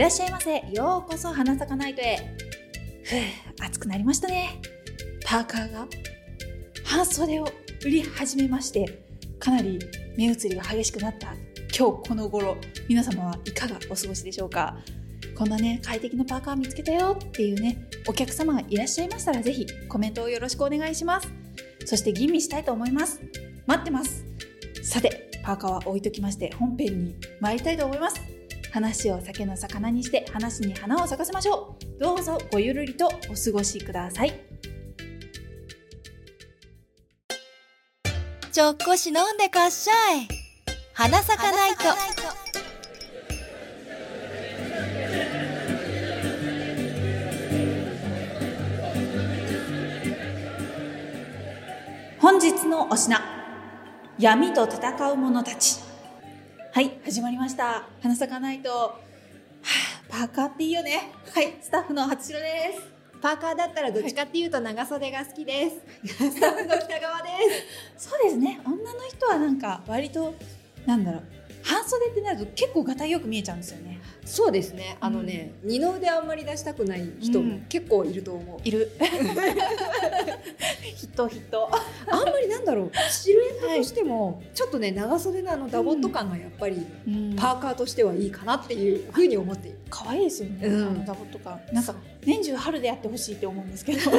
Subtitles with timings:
[0.00, 0.64] らっしゃいませ。
[0.72, 2.16] ようこそ花咲かナイトへ。
[3.04, 4.58] ふう、暑くなりましたね。
[5.26, 5.86] パーカーが
[6.86, 7.44] 半袖を
[7.84, 9.02] 売り始めまして、
[9.38, 9.78] かなり
[10.16, 11.34] 目移りが激しくなった
[11.78, 12.56] 今日この頃、
[12.88, 14.78] 皆様はいかがお過ごしでしょうか
[15.36, 21.28] こんなね、快適なパーカー見つけたよっていうね、お客様がいらっしゃいましたらぜひコメントをよろしくお願いします。
[21.84, 23.20] そして吟味したいと思います。
[23.66, 24.24] 待ってます。
[24.82, 28.39] さて、パーカーは置いときまして本編に参りたいと思います。
[28.72, 32.00] 話を酒の魚にして話に花を咲かせましょう。
[32.00, 34.32] どうぞごゆるりとお過ごしください。
[38.52, 40.28] ちょっこし飲んでかっしゃい。
[40.92, 41.84] 花咲かないと。
[52.20, 53.20] 本日のお品
[54.18, 55.89] 闇と戦う者たち
[56.72, 57.00] はい。
[57.04, 57.82] 始まりました。
[58.00, 58.94] 花咲かないと、はあ、
[60.08, 61.10] パーカーっていいよね。
[61.34, 62.88] はいスタッフの初代です。
[63.20, 65.80] パーカーだったらどっちかっていうと長袖が好きです。
[66.30, 67.28] スタッフの北川で
[67.98, 68.06] す。
[68.08, 68.60] そうですね。
[68.64, 70.32] 女の人はなんか割と
[70.86, 71.22] なんだろう
[71.62, 74.00] 半袖ってなると結構がたいよく見えちゃうんですよね。
[74.24, 74.96] そうですね。
[75.00, 77.66] あのね、二の腕あんまり出したくない人うん。
[77.68, 78.60] 結構いると思う。
[78.64, 78.90] いる。
[80.96, 81.70] ヒットヒット
[82.06, 86.86] あんまりなんだろう、シルエットとしても、ちょっとね、長袖のあのダボっと感がやっぱり、
[87.36, 89.78] パーカーとしてはいいかなっていうふうに思っている。
[89.88, 90.88] 可愛いですよね、うん。
[90.88, 91.94] あのダボとかなんか
[92.24, 94.10] 年中春でやってほしいって思うんですけど。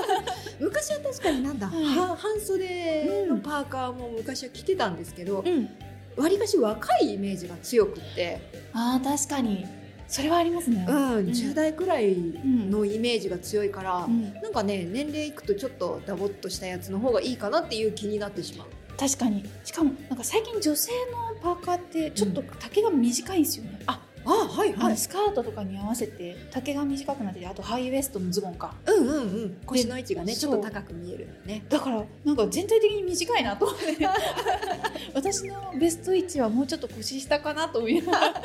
[0.58, 5.68] 昔は確かになんだ、半袖のパーカーも昔は着てたんですけど、うん
[6.16, 8.40] わりかし若いイメージが強くって、
[8.72, 9.66] あー確かに。
[10.08, 10.84] それはありますね。
[10.88, 11.28] うん、ん。
[11.28, 14.34] 10代くらいのイメージが強いから、うん。
[14.34, 18.68] なんかね年齢いくとちょっとダボっとしたやつの方がいいかなっていう気になってしまう。
[18.98, 19.48] 確かに。
[19.64, 24.00] しかもなんか最近女性のパーカーってちょっと丈が短いんですよね、あ
[24.32, 28.74] あはいあのスカートとかに合わせて丈が短くなっててあとハイウエストのズボンか。
[28.86, 29.56] うんうんうん。
[29.66, 31.64] 腰の位置がねちょっと高く見えるのね。
[31.68, 34.08] だからなんか全体的に短いなと思って。
[35.14, 38.42] 私のベスト位置はもうちょっと腰下かなと思いながら。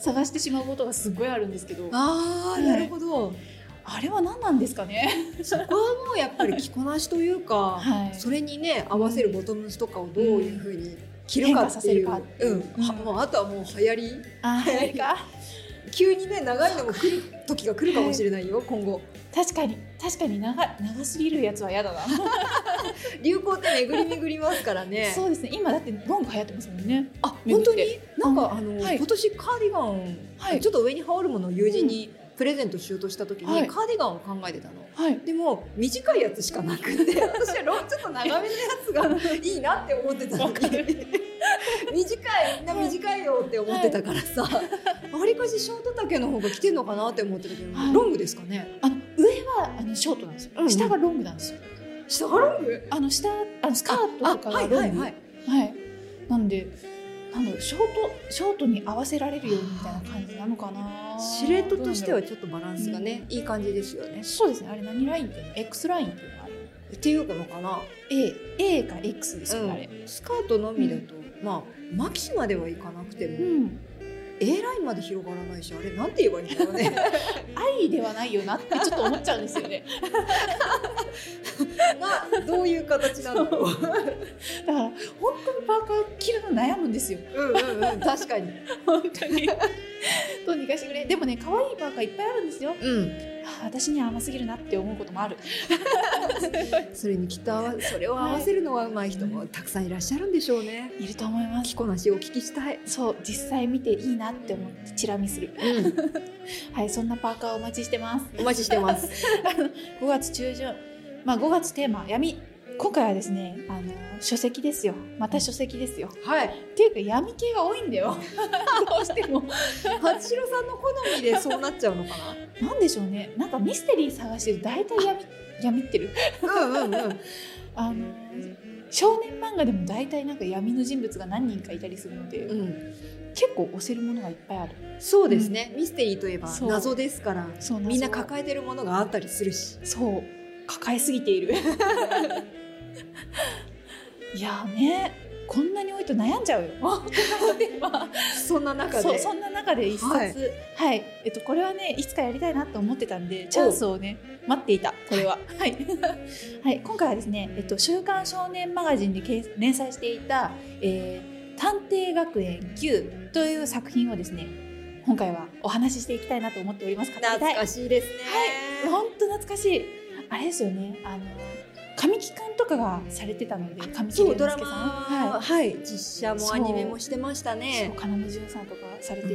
[0.00, 1.88] 探してしまうことがすごいあるんですけど。
[1.92, 2.62] ああはい。
[2.62, 3.32] なるほど。
[3.86, 5.10] あれは何なんですかね？
[5.42, 5.68] そこは
[6.06, 8.14] もうやっぱり着こなしというか、はい。
[8.14, 10.96] それにね合わせるボトムスとかをどういうふうに
[11.26, 12.08] 着るかっていう。
[12.40, 12.84] うん。
[12.84, 14.22] はもうあとはもう流行り？
[14.42, 15.16] あーあれか？
[15.90, 19.00] 急にね長いのも来る時が来るかもしれないよ今後。
[19.34, 19.76] 確かに。
[20.00, 22.00] 確かに長長すぎるやつは嫌だな。
[23.22, 25.12] 流行って巡り巡りますからね。
[25.14, 25.50] そうですね。
[25.52, 27.08] 今だってロング流行ってますもんね。
[27.22, 27.98] あ本当に？
[28.18, 28.96] なんかあの、はい。
[28.96, 30.60] 今年カーディガン、はい。
[30.60, 33.66] ちょっと上に羽織るものを友人にプレゼントしようとした時に、はい。
[33.68, 34.74] カーディガンを考えてたの。
[34.94, 35.18] はい。
[35.20, 38.50] でも短いやつしかなくて 私はロちょっと長めのや
[38.84, 40.54] つがいいなって思ってたのに。
[41.92, 47.92] 短いみんな短いよって思ってたからさわりかしショート丈の方が着てんのかなって思ってたけど、はい。
[47.92, 48.78] ロングですかね。
[48.80, 50.64] あの上はあのショートなんですよ、うん。
[50.64, 51.58] うん下がロングなんですよ。
[52.08, 52.86] 下がロング？
[52.90, 53.28] あの下
[53.62, 55.14] あのスカートとかがロングはいはい。
[55.46, 55.74] はい。
[56.28, 56.66] なんで
[57.34, 57.86] なんだろうショート
[58.30, 61.18] ショートに合わせられるようにみたいな感じなのかな。
[61.18, 64.22] シルエットとしてはちょっとバランスがね、いい感じですよね。
[64.22, 66.52] そうですねあれ何ラインっていうの？X ラインっていうのがある。
[66.92, 67.80] っていうのかな。
[68.10, 70.06] A, A か X ですよね、あれ。
[70.06, 71.62] スカートのみだと、まあ
[71.94, 73.78] マキシまではいかなくても、うん
[74.40, 76.92] A ラインまで広がらないしあれなんて言えばいいんだろうね。
[77.54, 79.84] 愛ではないよなってちょっと思っちゃうんですよね。
[82.00, 83.82] などういう形なんだろう。
[83.82, 83.94] だか
[84.66, 84.92] ら本
[85.44, 87.18] 当にパーカー着るの悩むんですよ。
[87.34, 88.00] うんうんうん。
[88.00, 88.50] 確かに。
[88.84, 89.46] 本当に。
[90.46, 91.04] どうにかしてくれ。
[91.04, 92.74] でもね可愛いパーカーいっぱいあるんですよ。
[92.80, 95.36] うん私には甘すぎるなって思うこともある。
[96.94, 100.92] それにきっとそれを合わせるのは上手い人もたくさんいらっしゃるんでしょうね。
[100.98, 101.70] いると思います。
[101.70, 102.80] 着こなしをお聞きしたい。
[102.86, 105.50] そう実際見ていいなって思ってチラ見する。
[105.58, 105.94] うん。
[106.72, 108.26] はいそんなパーカーお待ちしてます。
[108.38, 109.08] お待ちしてます。
[110.00, 110.74] 5月中旬。
[111.24, 112.40] まあ5月テーマ闇
[112.76, 114.94] 今回はですねあの書籍ですよ。
[115.18, 116.08] また書籍ですよ。
[116.24, 116.46] はい。
[116.48, 118.16] っていうか闇系が多いんだよ。
[118.88, 119.40] どうしても。
[119.40, 122.10] 初代さんの好みでそうなっちゃうのか
[122.60, 122.74] な？
[122.74, 123.32] んでしょうね。
[123.36, 125.18] なんかミステリー探してると大体闇
[125.62, 126.10] 闇ってる。
[126.42, 127.20] なうんうんうん。
[127.76, 127.94] あの
[128.90, 132.94] 少年漫画でも大体なんか闇の人物が何人かいたりするので、うん。
[133.34, 134.74] 結構押せるものがいっぱいある。
[134.98, 137.46] そうですね、ミステリーといえば謎ですから
[137.80, 139.78] みんな謎抱えてるものがあったりするし。
[139.82, 140.22] そう。
[140.66, 141.52] 抱えすぎている
[144.34, 146.68] いやーねこんなに多いと悩んじゃうよ。
[148.34, 149.18] そんな中で？
[149.18, 150.08] そんな中で一冊。
[150.10, 150.98] ははい。
[150.98, 154.94] い、えっとこれはねいつかやりたいなと思ってたんでチャンスをね待っていた。
[155.08, 155.38] これは。
[155.58, 155.76] はい、
[156.64, 159.22] はい、今回はですね、えっと、週刊少年マガジンで
[159.58, 164.46] 連載していた、えー「探偵学園 Q」という作品をですね
[165.06, 167.12] 今回はお話ししていきたいなと思っております。
[167.12, 168.14] 懐かしいですね。
[168.82, 168.90] はい。
[168.90, 169.84] 本当懐かしい。
[170.30, 170.98] あれですよね。
[171.04, 171.24] あの
[171.96, 177.92] 神木くんとかがされてたので神木隆之介さんマ、ははい、実写もアニメもしてましたい、ね。
[177.96, 178.10] そう。
[178.10, 179.34] 要潤さんとかされてて、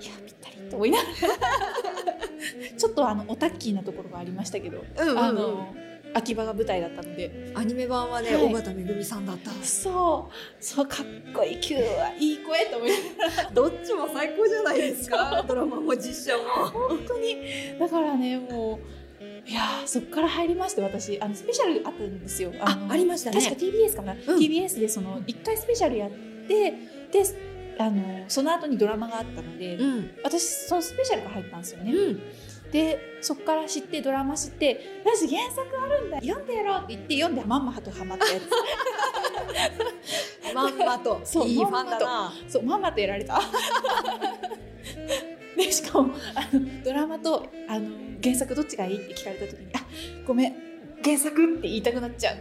[0.00, 1.10] いやぴったりと思いながら。
[2.76, 5.18] ちょっとあのオタッキーなところがありましたけど、うんうんうん。
[5.18, 5.74] あの
[6.14, 7.52] 秋葉が舞台だったので。
[7.54, 8.44] アニメ版はね、はい。
[8.46, 9.50] 尾形めぐみさんだった。
[9.62, 10.64] そう。
[10.64, 13.50] そうかっこいい Q はいい声と思いながら。
[13.52, 15.44] どっちも最高じゃないですか。
[15.46, 16.44] ドラマも実写も。
[16.70, 17.36] 本当に。
[17.78, 19.05] だからねもう
[19.46, 21.20] いやーそこから入りまして私。
[21.20, 22.52] あのスペシャルあったんですよ。
[22.60, 23.40] あのありましたね。
[23.40, 26.76] 確か TBS かな、TBS でその1回スペシャルやってで
[27.78, 30.10] あのその後にドラマがあったので、うん。
[30.24, 32.20] 私そのスペシャルが入ったんですよね、うん。
[32.72, 36.20] でそこから知ってドラマ知って「よし原作あるんだ。
[36.20, 38.40] 読んでやろう」って言って読んでまんまとハマったや
[40.52, 41.20] まんまと。
[41.46, 42.32] いいファンだな。
[42.48, 43.40] つそうまんまとやられた
[45.56, 47.88] でしかもあのドラマとあの
[48.22, 49.84] 原作どっちがいいって聞かれた時に「あ
[50.26, 50.54] ごめん
[51.02, 52.36] 原作」って言いたくなっちゃう。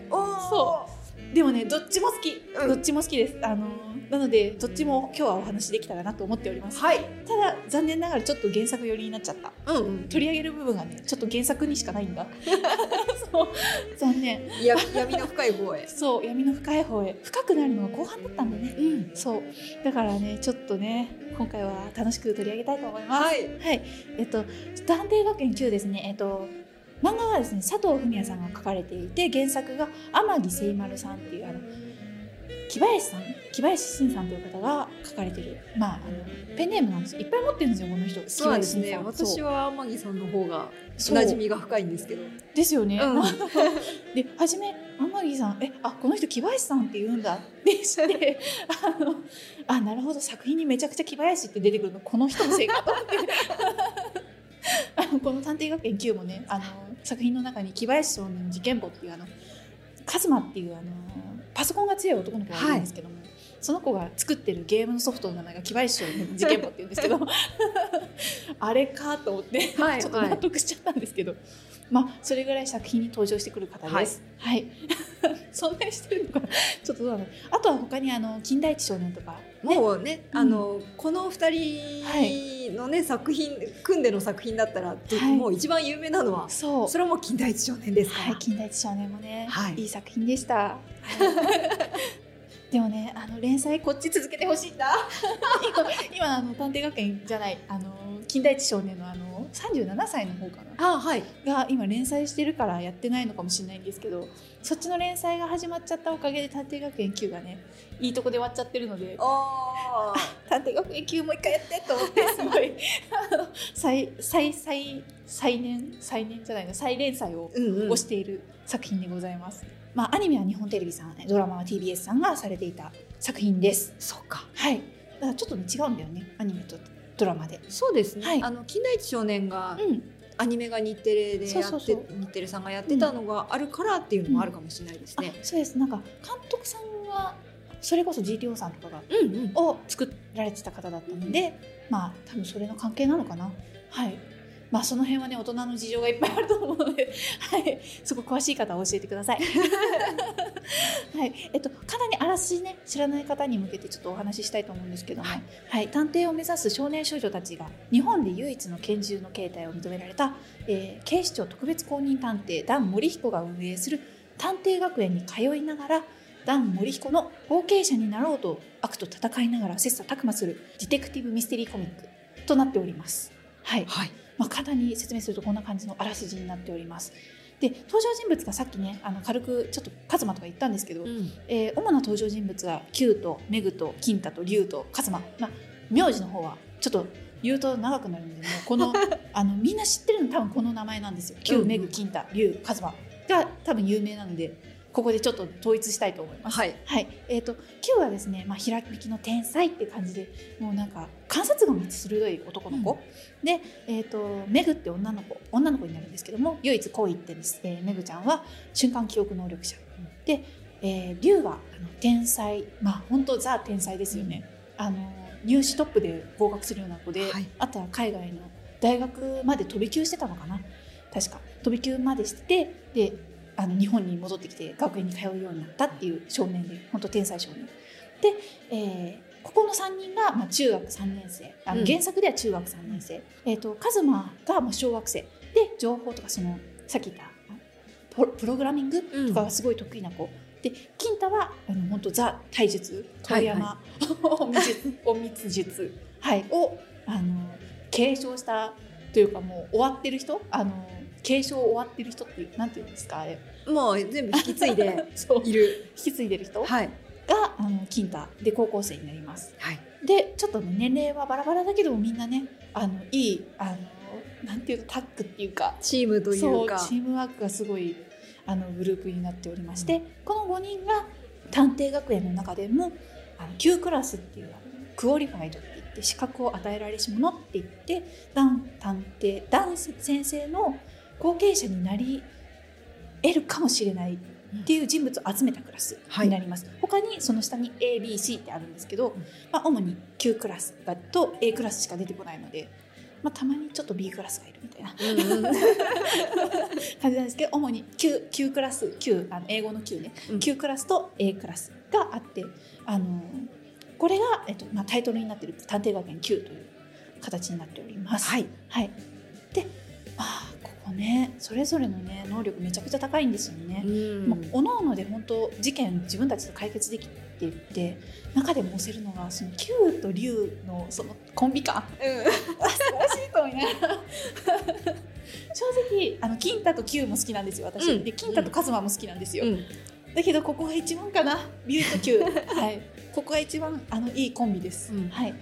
[0.50, 0.90] そ
[1.34, 2.68] でもねどっちも好き、うん。
[2.68, 3.38] どっちも好きです。
[3.42, 3.68] あの
[4.10, 6.80] なのでどっちも今日はお話できたらなと思っております。
[6.80, 7.00] はい。
[7.26, 9.74] ただ残念ながらちょっと原作寄りになっちゃった。
[9.74, 10.10] うんうん。
[10.10, 12.28] 取り上げる部分がねちょっと原作にしかないんだ。
[13.32, 13.48] そう。
[13.98, 14.42] 残念。
[14.64, 15.88] や闇の深い方へ。
[15.88, 17.16] そう闇の深い方へ。
[17.24, 18.76] 深くなるのが後半だったんだね。
[18.78, 19.12] うん。
[19.14, 19.44] そう。
[19.84, 23.24] だからねちょっとね今回は楽しく取り上げたいと思います。
[23.26, 23.48] はい。
[23.60, 23.82] はい、
[24.18, 24.44] えっと
[24.86, 26.04] 探偵学園 Q ですね。
[26.06, 26.48] えっと
[27.02, 31.60] 漫画はですね佐藤文也さんが書かれていて原作が天城聖丸さんっていうあの
[32.70, 33.22] 木林さん
[33.56, 38.22] 木林真さんという方が書かれてるまああのペンネームなんですいっぱい持ってるんですよこの人。
[38.28, 38.98] そうですね。
[38.98, 42.24] 私は天城さんの方が馴染みが深いんですけど。
[42.54, 43.22] ですよね、うん。
[44.14, 48.40] で初め天城さんえあこの人木林さんって言うんだって知って
[48.84, 49.16] あの
[49.68, 50.20] あなるほど。
[50.20, 53.16] 作品にめちゃくちゃ木林って出てくるのこの人のせいかと思って。
[54.98, 56.66] あのこの「探偵学園 Q」もねあの
[57.04, 59.26] 作品の中に木林少年事件簿っていうあの
[60.06, 60.84] カズマっていうあの
[61.54, 63.16] パソコンが強い男の子がいるんですけども、
[63.66, 67.20] その子が作ってるゲームのソフトの名前が木林少年事件簿っていうんですけど
[68.60, 71.34] あれかと思ってはいちょっと納得しちゃったんですけど、
[71.90, 74.22] まあそれぐらい作品に登場してくる方です。
[74.38, 74.68] はい。
[75.52, 76.48] そんなにしてるのかな。
[76.84, 77.26] ちょっとどうなの。
[77.50, 86.88] あとは他にあの金田一少年とか、ね、もうね、うんあのこの二人のね、作品組んでの作品だったら、はいもう一番有名なのはそう。
[86.90, 88.26] それはもう金田一少年ですから。
[88.26, 90.78] はい、金田一少年もね、はいいい作品でした。
[92.72, 94.88] でもね、あの連載こっち続けてほしいんだ。
[96.10, 97.94] 今今あの探偵学園じゃないあの
[98.28, 100.96] 金田一少年のあの三十七歳の方かな。
[100.96, 101.24] あはい。
[101.46, 104.28] が今連載してるからやってないのかもしれないんですけど
[104.62, 107.60] そっちの連載が始まっちゃったおかげで探偵学園 Q がね
[108.00, 110.14] いいとこで終わっちゃってるのであ
[110.50, 112.74] 探偵学園 Q もう一回やってと思って すごい
[113.32, 119.64] あの再再再再年再年じゃないの再連載をうんうん推している作品でございます、
[119.96, 123.96] まあアニメは日本テレビさんドラマは TBS さんがされていた作品です。
[123.98, 124.46] そうか。
[124.54, 124.82] はい。
[125.16, 126.76] だからちょっとね違うんだよねアニメと
[127.18, 127.62] ドラマで。
[127.70, 128.26] そうですね。
[128.26, 128.44] はい。
[128.44, 130.04] あの金田一少年がうん。
[130.38, 135.34] アニメが日テレでやって、日テレさんがやってたのがあるからっていうのもあるかもしれないですね。
[135.34, 135.78] あそうです。
[135.78, 137.36] なんか監督さんは
[137.80, 139.52] それこそ GTO さんとかがうんうん。
[139.56, 141.58] を作られてた方だったので、
[141.90, 143.50] まあ多分それの関係なのかな。
[143.92, 144.18] はい
[144.72, 147.12] まあその辺はね大人の事情がいっぱいあると思うので、
[147.52, 149.40] はい、そこ詳しい方は教えてください。
[151.18, 155.30] はい、えっとかなりあらすじね知らない方に向けてちょっとお話ししたいと思うんですけども、
[155.70, 160.36] はい、探偵を目指す少年少女たちが日本で唯一の拳銃の形態を認められた、
[160.68, 164.00] えー警視庁特別公認探偵ダン森彦が運営する
[164.38, 166.04] 探偵学園に通いながら
[166.46, 172.08] ダン森彦の後継者になろうと悪と戦いながら切磋琢磨するディテクティブミステリーコミック
[172.46, 173.32] となっております。
[173.64, 174.12] はい、はい。
[174.38, 177.14] まあ、簡単に説明するとこんな感じのあらすじになっております。
[177.60, 181.32] で登場人物がさっきねあの軽くちょっとカズマとか言ったんですけど、うん。
[181.48, 185.52] えー主な登場人物は Q とメグと金太と龍とカズマ、まあ、
[185.90, 187.06] 名字の方はちょっと
[187.42, 188.94] 言うと長くなるのでもうこの
[189.34, 192.94] あのみんな知ってるの多分この名前なんですよ Q、うんメグ金太龍カズマ
[193.28, 194.58] が多分有名なので
[194.96, 196.58] ここでちょっと統一したいと思います。
[196.58, 196.74] はい。
[196.86, 202.98] はい、えっ、と Q はですね、まあ、ひらめきの天才って感じでもうなんか観察眼が鋭い男の子、
[203.44, 209.76] で、えー、とメグって女の子女の子になるんですけども唯一好一点です、えーメグちゃんは瞬間記憶能力者、
[210.26, 210.46] で、
[210.82, 211.60] えー、リュウがあの
[212.00, 215.12] 天才まあ本当ザ天才ですよね、あの
[215.44, 217.46] 入試トップで合格するような子で、はい。
[217.60, 218.44] あとは海外の
[218.80, 220.62] 大学まで飛び級してたのかな。
[221.14, 221.40] 確か。
[221.64, 223.14] 飛び級までしてで
[223.58, 227.66] あの日本に戻ってきて学園に通うようになったっていう少年で本当天才少年。
[228.22, 228.34] で、
[228.72, 231.54] えーここの3人が、まあ、中学3年生。
[231.66, 231.86] あの、うん。
[231.86, 235.22] 原作では中学3年生、えー、とカズマがまあ小学生。
[235.22, 236.58] で情報とかその
[236.88, 237.36] さっき言った
[238.26, 240.30] プログラミングとかがすごい得意な子、
[240.62, 243.06] で金太はあの本当ザ体術。
[243.24, 243.80] 遠山、
[245.06, 247.52] 隠密術、はい、をあの
[247.92, 248.74] 継承した
[249.14, 250.42] というかもう終わってる人。
[250.50, 250.72] あの
[251.26, 253.22] 継承終わってる人ってなんていうんですか？
[253.22, 253.40] あれ。
[253.68, 254.86] もう全部引き継いで
[255.44, 255.86] いる。
[255.98, 256.62] 引き継いでる人？
[256.62, 256.90] がはい。
[257.58, 259.56] あの金太で高校生になります。
[259.58, 259.80] はい。
[260.06, 263.78] でちょっとね年齢はバラバラだけどもみんなねあのいいあの
[264.44, 265.76] なんていうのタッグっていうか。
[265.82, 266.78] チームというか。
[266.78, 267.96] チームワークがすごい
[268.46, 271.08] あのグループになっておりまして、この5人が
[271.50, 272.92] 探偵学園の中でも
[273.40, 274.50] あの Q クラスっていう
[274.96, 278.04] クオリファイドって言って資格を与えられし者って言って
[278.34, 280.78] ダン探偵ダン先生の
[281.20, 282.24] 後継者になり
[283.22, 289.16] 得るかもしれないっていう人物を集めたクラスになります、他にその下に ABC ってあるんですけど、
[289.52, 292.70] まあ、主に Q クラスだと A クラスしか出てこないので、
[293.24, 294.96] まあ、たまにちょっと B クラスがいるみたいな。
[295.00, 295.56] うんうん
[297.02, 300.40] 感じなんですけど主に Q, Q クラス Q あの英語の Q ね、うん。
[300.40, 302.46] Q クラスと A クラスがあって
[302.86, 303.22] あの
[303.98, 306.66] これが、えっとまあ、タイトルになっている探偵学園 Q という
[307.22, 308.30] 形になっております。
[308.30, 308.46] はい。
[308.70, 308.92] はい、
[309.54, 309.70] で、ま
[310.18, 313.84] あ、ここねそれぞれのね能力めちゃくちゃ高いんですよね。
[314.52, 317.98] おのおので本当事件自分たちで解決できていって
[318.34, 321.78] 中でも押せるのがその Q と龍のそのコンビ感。
[321.78, 324.02] あ素晴らしいと思いながら。
[325.54, 328.04] 正直あの金太と Q も好きなんですよ私、うん。
[328.04, 329.60] で金太とカズマも好きなんですよ、うん。
[330.14, 331.40] だけどここが一番かな。
[331.66, 332.28] 龍と Q は
[332.72, 332.82] い。
[333.14, 335.10] ここが一番あのいいコンビです、うん。
[335.10, 335.34] はい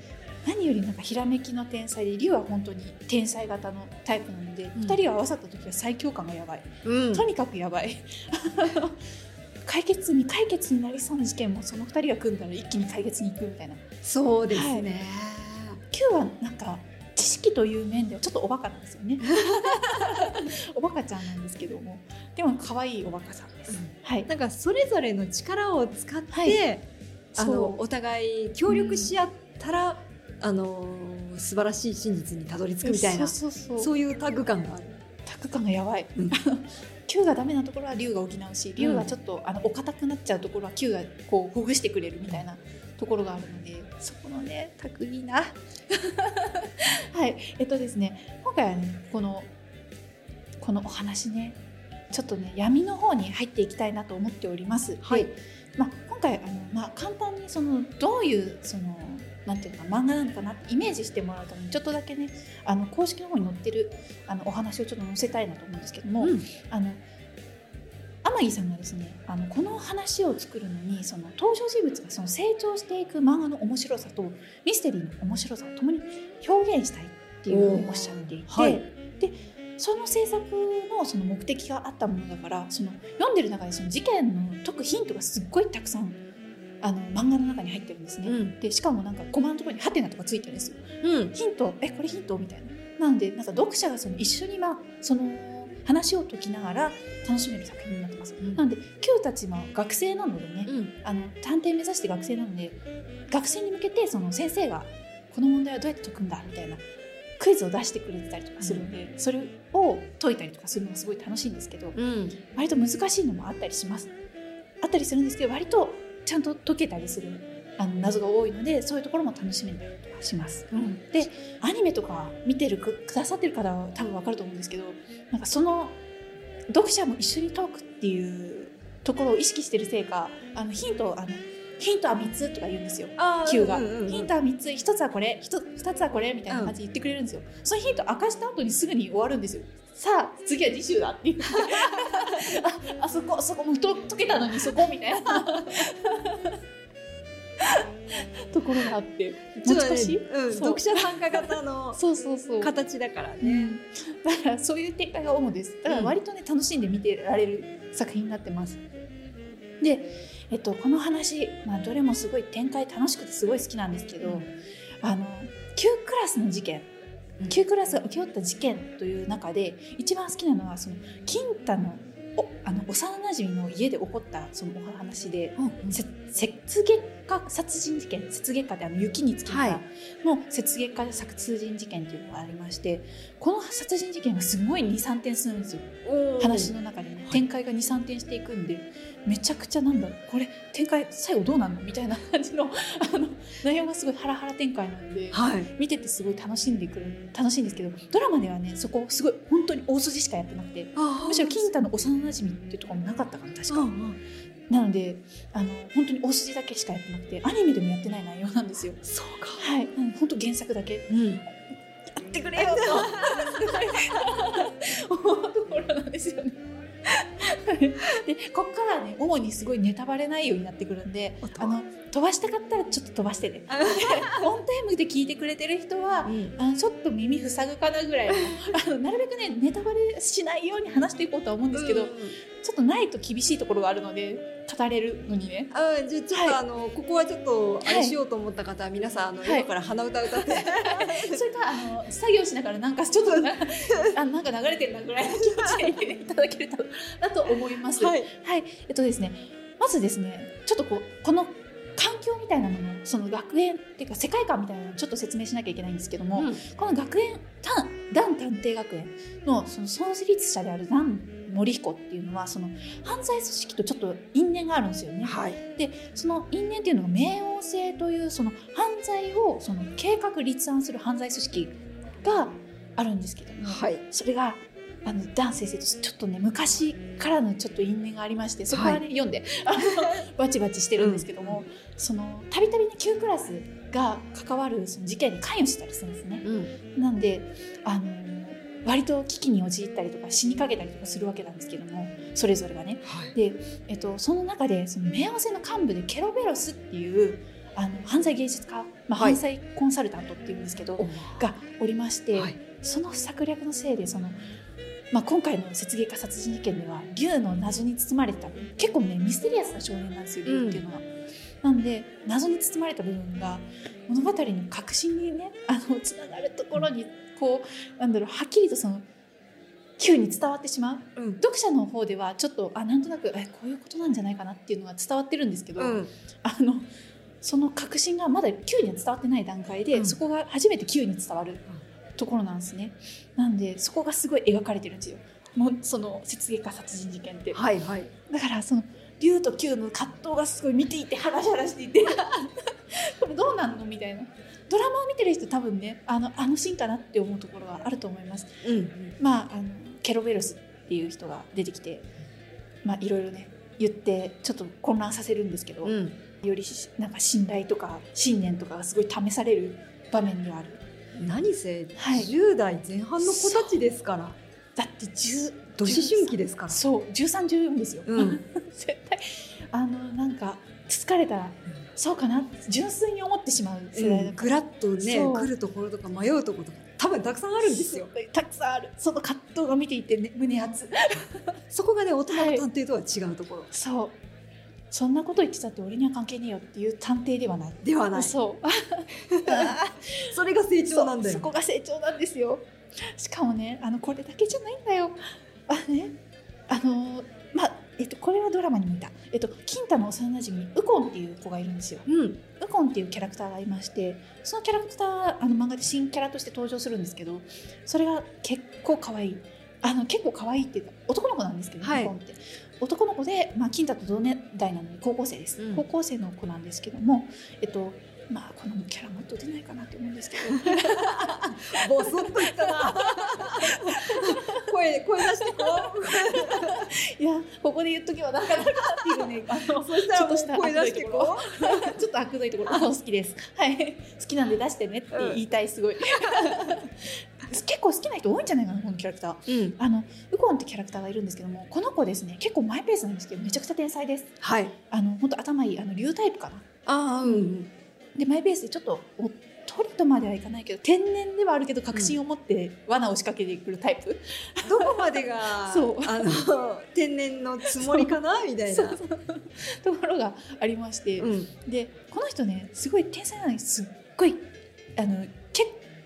[0.45, 4.81] 何よりなんかひらめきの天才で龍は本当に天才型のタイプなので、ん。
[4.81, 6.61] 二人が合わさった時は最強感がやばい。
[6.85, 7.13] うん。
[7.15, 7.95] とにかくやばい。
[9.65, 13.75] 解決未解決になりそうな事件もその2人が組んだら一気に解決に行くみたいな。
[14.01, 15.01] そうですね。
[15.91, 16.77] Q はなんか
[17.15, 19.19] 知識という面ではちょっとおバカなんですよね。
[20.75, 21.97] おバカちゃんなんですけども。
[22.35, 23.89] でも可愛いおバカさんです、うん。
[24.03, 24.25] はい。
[24.27, 26.79] なんかそれぞれの力を使って、はい。
[27.35, 29.97] あのお互い協力し合ったら、
[30.43, 30.85] あの
[31.37, 33.79] 素晴らしい真実にたどり着くみたいなそうそうそう。
[33.79, 34.83] そういうタッグ感がある。
[35.25, 36.29] タッグ感がやばい、うん。
[37.25, 42.57] がダメなところは龍が補うし龍がちょっと、あのお堅くなっちゃうところは Q がこうほぐしてくれるみたいな
[42.97, 45.43] ところがあるのでそこのねタッグいいな。
[47.13, 47.37] はい。
[47.59, 49.43] えっとですね今回はねこの
[50.59, 51.53] このお話ね
[52.11, 54.97] ちょっとね闇の方に入っていきたいなと思っております。
[55.01, 55.25] はい。
[55.25, 55.35] で
[55.77, 58.95] まあ、今回あの、まあ、簡単にそのどういうその
[59.45, 62.29] なんていうのか漫画なのかなってイメージしてもらうためにちょっとだけね
[62.65, 63.91] あの公式の方に載ってる
[64.27, 66.41] あのお話をちょっと載せたいなと思うんですけども、うん。
[66.69, 66.91] あの
[68.25, 74.23] 天城さんがですねあのこの話を作るのにその登場人物がその成長していく漫画の面白さと
[74.65, 75.99] ミステリーの面白さを共に
[76.47, 77.07] 表現したいっ
[77.43, 78.81] ていうふうにおっしゃっていて、はい。
[79.19, 79.31] で
[79.77, 80.39] その制作
[80.89, 86.13] のその目的があったものだからその読んでる中でその事件の解くヒントがすっごいたくさん
[86.83, 88.27] あの漫画の中に入ってるんですね。
[88.27, 90.77] うんでしかもなんかコマのところにハテナとかついてるんですよ。
[91.03, 92.59] うんヒントえこれヒントみたい
[92.99, 93.07] な。
[93.07, 95.21] なのでなんか読者がその一緒にまあその
[95.85, 96.91] 話を解きながら
[97.27, 98.35] 楽しめる作品になってます。
[98.37, 102.71] うんなので Q たちも学生なのでね、うんあの探偵目指して学生なので
[103.31, 104.83] 学生に向けてその先生が
[105.33, 106.77] この問題はどうやって解くんだみたいな
[107.39, 109.41] クイズを出してくれてたりとかするので、それ
[109.73, 114.07] を解いたりとかするのがすごい楽しいんですけどうん割と難しいのもあったりします
[114.81, 115.89] あったりするんですけど割と
[116.25, 117.39] ちゃんと解けたりする
[117.77, 120.67] あの謎が多いのでそういうところも楽しめたりとかします。
[120.71, 121.29] うんで
[121.61, 124.83] アニメとか見てるくくださってる方は多分わかると思うんですけど
[125.31, 125.89] なんかその
[126.67, 128.67] 読者も一緒にトークっていう
[129.03, 131.29] ところを意識してるせいかあのヒントをあの
[131.79, 133.07] ヒントは3つとか言うんですよ。
[133.49, 139.63] Q が、うんうんうんヒントは3つ1つはこれ 2, つはこれみたいな感じで言ってくれるんですよ、そのヒント明かした後にすぐに終わるんですよ。
[139.93, 141.29] さあ次は次週だって。
[141.29, 141.41] い う
[142.99, 145.63] ああそこそこもうと解けたのにそこみたいな。
[148.51, 149.33] ところがあって。
[149.65, 152.61] ちょっとね難しい、うん、読者参加型の そうそうそう。
[152.61, 153.37] 形だからね。
[153.41, 153.79] うん。
[154.23, 155.77] だからそういう展開が主です。
[155.83, 158.77] だから割とね、楽しんで見てられる作品になってます。
[159.81, 159.99] で、
[160.51, 164.41] えっと、この話、まあ、どれもすごい展開楽しくてすごい好きなんですけど、
[165.01, 165.25] あの
[165.75, 166.81] Q クラスの事件
[167.41, 167.49] うん。
[167.49, 170.95] Q クラスが請け負った事件という中で一番好きなのはその
[171.25, 171.95] 金太の
[172.37, 175.55] おあの幼馴染の家で起こったそのお話で、
[175.89, 176.03] せ
[176.33, 179.71] 雪月花殺人事件雪月花ってあの雪につきはい。
[180.25, 183.01] の雪月花殺人事件っていうのがありまして
[183.39, 185.81] この殺人事件がすごい23点するんですよ。
[186.41, 188.91] 話の中でね、展開が23点していくんで
[189.25, 191.81] めちゃくちゃなんだろうこれ展開最後どうなんの？
[191.81, 192.65] みたいな感じの
[193.13, 193.27] あの
[193.63, 195.29] 内容がすごいハラハラ展開なんで。
[195.31, 195.63] はい。
[195.79, 200.87] 見ててすごい楽しんでくる楽しいんですけどドラマではねそこすごい本当に大筋しかやってなくて
[201.27, 203.87] むしろ金太の幼馴染っていうところもなかったかな確か、
[204.69, 205.17] なので
[205.53, 208.93] あの本当に大筋だけしかやってなくてアニメでもやってない内容なんですよ。
[209.01, 209.47] そうか。
[209.47, 209.87] はい。
[209.97, 210.95] なので本当原作だけ。
[210.95, 211.35] やうん。
[211.35, 211.39] っ
[212.31, 212.73] てくれよと。
[215.13, 216.51] 思うところなんですよね
[218.25, 221.81] でこっからね主にすごいネタバレ内容になってくるんであの
[222.11, 223.63] 飛ばしたかったらちょっと飛ばしてね。
[224.43, 226.27] オンタイムで聞いてくれてる人は
[226.59, 228.33] あのちょっと耳塞ぐかなぐらいの
[228.85, 232.09] あのなるべくねネタバレしないように話していこうとは思うんですけど、うん。
[232.63, 235.67] ちょっとないと厳しいところがあるので語れるのにね。
[235.73, 236.53] あじゃあちょっと、はい。
[236.53, 239.59] あのここはちょっとあはいれしようと思った方は皆さんあの、はい。
[239.59, 240.51] 今から鼻歌歌って。
[241.35, 243.51] それかあの作業しながらなんかちょっとな
[244.15, 246.77] あなんか流れてるなぐらいの気持ちでいただけると。
[247.19, 248.03] だと思います。
[248.03, 248.23] はい。
[248.43, 249.31] はい、えっとですね、
[249.79, 251.45] まずですね、ちょっとこうこの
[251.95, 256.55] 環境みたいなもの、その学園っていうか世界観みたいなのをちょっと説明しなきゃいけないんですけども、うん。
[256.77, 257.71] この学園た
[258.13, 259.07] ダン探偵学園
[259.45, 261.19] のその創立者であるダン
[261.53, 262.67] 森彦っていうのはその
[263.03, 265.23] 犯罪組織とちょっと因縁があるんですよね。
[265.23, 265.53] はい。
[265.77, 271.69] でその因縁っていうのが冥王星というその犯罪をその計画立案する犯罪組織
[272.23, 272.47] が
[272.95, 273.99] あるんですけども、はい。
[274.09, 274.55] それが
[275.05, 279.43] あのダン先生とちょっとね昔からのちょっと因縁がありましてそこはね、読んで
[280.37, 281.63] バチバチしてるんですけども、
[281.97, 283.53] そのたびたびね9クラス
[283.91, 286.41] が関わるその事件に関与したりするんですね。
[286.43, 287.01] うん。
[287.01, 287.41] なんで
[287.83, 288.23] あの
[288.85, 292.99] 割と危機に陥ったりとか死にかけたりとかするわけなんですけどもそれぞれがね。
[293.03, 293.33] はい。
[293.35, 293.53] で、
[293.87, 297.39] えっと、その中でその冥王星の幹部でケロベロスっていう
[297.75, 299.33] あの犯罪芸術家、まあ、はい。
[299.33, 300.97] 犯罪コンサルタントっていうんですけど、
[301.39, 302.59] がおりまして、はい。
[302.81, 304.29] その策略のせいでその、
[305.13, 311.01] まあ、今回の雪芸家殺人事件では竜の謎に包まれてた結構ねミステリアスな少年なんですよ竜っていうのは。
[311.61, 313.59] なんで謎に包まれた部分が
[314.09, 317.05] 物語の核心にねあのつながるところに
[317.39, 317.61] こ
[317.95, 319.01] うなんだろうはっきりとその
[319.99, 321.21] Q に伝わってしまう。
[321.21, 321.33] うん。
[321.35, 326.07] 読者の方ではちょっとあなんとなくえこういうことなんじゃないかなっていうのが伝わってるんですけど、うん。
[326.41, 326.81] あの
[327.39, 330.05] その確信がまだ Q には伝わってない段階で、うん。
[330.05, 331.59] そこが初めて Q に伝わる
[332.23, 332.91] ところなんですね。
[333.35, 335.17] なんでそこがすごい描かれてるんですよ。
[335.55, 337.53] もうその雪月花殺人事件って。
[337.53, 338.83] はいはいだからその
[339.19, 342.03] 竜と Q の葛藤がすごい見ていてハラハラしていて
[343.19, 344.23] これどうなんのみたいな。
[344.69, 348.47] ドラマを見てる人多分ねあのあのシーンかなって思うところがあると思います。
[348.65, 349.63] うんまあ、あの
[350.01, 352.01] ケロベロスっていう人が出てきて、
[352.83, 356.11] まあ、いろいろね言ってちょっと混乱させるんですけど、うん
[356.43, 359.75] よりしなんか信頼とか信念とかがすごい試される
[360.11, 360.82] 場面ではある
[361.21, 362.21] 何せはい。
[362.23, 364.31] 10代前半の子たちですから。
[364.75, 366.69] だって10ど思春期ですから。
[366.69, 367.03] そう。
[367.11, 368.43] 1314ですよ、うん。
[368.71, 369.19] 絶対。
[369.71, 371.51] あのなんか疲れたら
[371.95, 378.07] そうかな純粋に思ってしまう世代ぐらっとね来るところとか迷うところとか多分たくさんあるんですよ。
[378.31, 378.89] たくさんある。
[378.97, 380.89] その葛藤が見ていて、ね、胸熱。
[381.69, 383.65] そこがね大人の探偵とは違うところ。
[383.71, 384.09] そう
[384.93, 387.73] そんなこと言ってたって俺には関係ねえよっていう探偵ではない。
[387.83, 388.23] ではない。
[388.23, 388.67] そう
[390.35, 391.33] それが成長なんだよ。
[391.33, 392.59] そこが成長なんですよ。
[393.17, 395.09] しかもねあのこれだけじゃないんだよ。
[395.67, 396.11] あね。
[396.67, 397.23] あの
[397.55, 399.09] まあえっとこれはドラマにもいた。
[399.31, 401.99] えっと金太の幼馴染にウコンっていう子がいるんですよ。
[402.05, 402.25] うん。
[402.61, 407.41] ウコンっていうキャラクターがいましてそのキャラクターあの漫画で新キャラとして登場するんですけど
[407.87, 409.37] それが結構可愛い。
[409.81, 412.03] あの結構可愛いっていうか男の子なんですけど、はい。
[412.03, 412.35] ウコンって
[412.83, 415.75] 男の子で、まあ、金太と同年代なのに高校生です、うん。
[415.75, 417.27] 高校生の子なんですけども
[417.61, 417.93] えっと
[418.29, 420.43] まあこのキャラもっと出ないかなって思うんですけど。
[421.89, 422.93] ボソッと言ったな。
[424.71, 425.63] 声声出してこ
[427.19, 429.43] いやここで言っとけばなかなかっていうね。
[429.47, 431.37] あのうそしたらもうちょっとした声出してこ
[431.99, 433.35] ちょっと悪どいところ、好きです。
[433.55, 433.77] はい、
[434.19, 435.95] 好きなんで出してねって言いたい、すごい。
[437.61, 439.61] 結構好きな人多いんじゃないかな、このキャラクター。
[439.61, 439.75] ううん。
[439.77, 444.25] あの、ウコンってキャラクターがいるんですけども、この子ですね、結構マイペースなんですけど、めちゃくちゃ天才です。
[444.39, 444.69] はい。
[444.89, 446.55] あの、本当頭いい、あの、竜タイプかな。
[446.85, 447.71] ああうん
[448.17, 449.31] で、マイペースでちょっと、おっ
[449.65, 454.19] とりとまではいかないけど、天然ではあるけど、確信を持って罠を仕掛けてくるタイプ。
[454.69, 455.97] どこまでが そう。
[456.05, 458.83] あの天然のつもりかなみたいな。
[459.83, 461.47] ところがありまして、うん。
[461.67, 463.85] でこの人ねすごい天才なのにすっ
[464.15, 464.35] ごい
[464.97, 465.42] あの結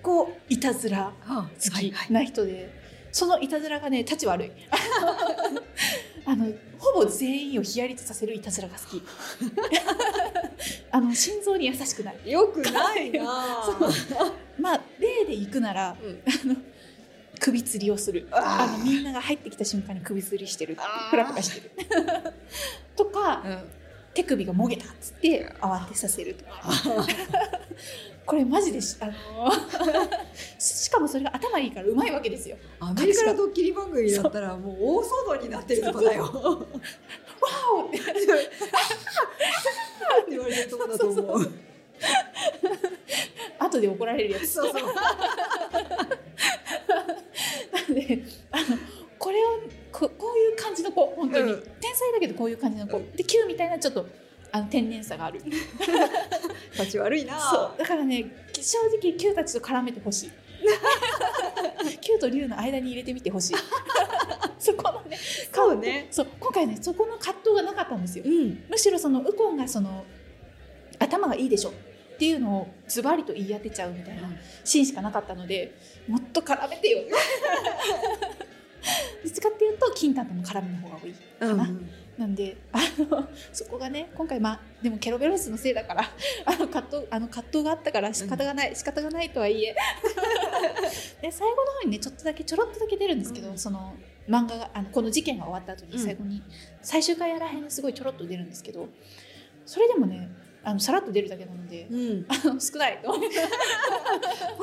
[0.02, 1.48] 構いたずら好好
[1.80, 2.70] きな人で、
[3.12, 4.52] そのいたずらがね立ち悪い。
[6.26, 6.46] あの
[6.78, 9.02] ほぼ全員をヒヤリとさせるいたずらが好き。
[10.92, 12.32] あの心臓に優しくない。
[12.32, 13.24] よくないな
[14.60, 16.22] まあ例で行くなら、うん。
[16.26, 16.56] あの
[17.40, 18.28] 首吊りをする。
[18.32, 20.78] あのみんなが入ってきた瞬間に首吊りしてる。
[21.10, 21.72] フラフラしてる。
[22.96, 23.70] とかうん
[24.18, 26.44] 手首がもげたっつって慌てさせると。
[26.46, 26.52] か
[28.26, 29.14] これマジでしあの
[30.60, 32.58] しかもそれが頭いいからうまいわけですよ。
[32.80, 36.24] アメリカのドッキリ番組だったらもう大騒動になってるとこだよ。
[36.24, 36.34] わわ
[37.76, 38.00] おって。
[40.30, 41.52] 言われるとこだと思う。
[43.60, 44.48] 後で怒られるやつ。
[44.48, 44.84] そうそう。
[47.72, 48.66] なんであの
[49.20, 49.62] これを
[49.98, 51.62] ここういう感じの子本当に、うん。
[51.82, 54.06] 天才だけどこういう感じの子、で Q みたいなちょっと
[54.52, 55.42] あの天然さがある
[56.74, 57.40] 立ち悪いな。
[57.40, 57.80] そう。
[57.80, 60.32] だからね正直 Q たちと絡めてほしい。
[62.00, 63.56] Q と龍の間に入れてみてほしい。
[64.60, 65.18] そこのね
[65.52, 66.08] そうね。
[66.12, 68.24] そう今回ねそこの葛藤がなかったんですよ。
[68.28, 68.64] うん。
[68.70, 70.06] むしろそのウコンがその
[71.00, 71.74] 頭がいいでしょっ
[72.20, 74.30] ていうのをズバリと言い当てちゃうみたいな
[74.64, 75.76] シーンしかなかったので
[76.08, 77.00] もっと絡めてよ
[79.24, 81.58] どっちかっていうと金太との絡みの方が多いうん。
[81.58, 81.70] な
[82.18, 86.04] なんであのそこがね今回まあでもケロベロスのせいだから
[86.46, 89.76] あの葛藤あの葛藤があったから仕方がない、仕方がないとはいえ
[91.22, 93.94] で最後の方にねちょっとだけちょろっとだけ出るんですけど、うんその
[94.28, 96.42] 漫画があのこの事件が終わった後にうん最後に、
[96.82, 98.90] 最終回やらへんですごいちょろっと出るんですけど
[99.66, 100.30] それでもね
[100.68, 102.26] あのさらっと出るだけなので、うん。
[102.28, 103.44] あの少ないと思ってフ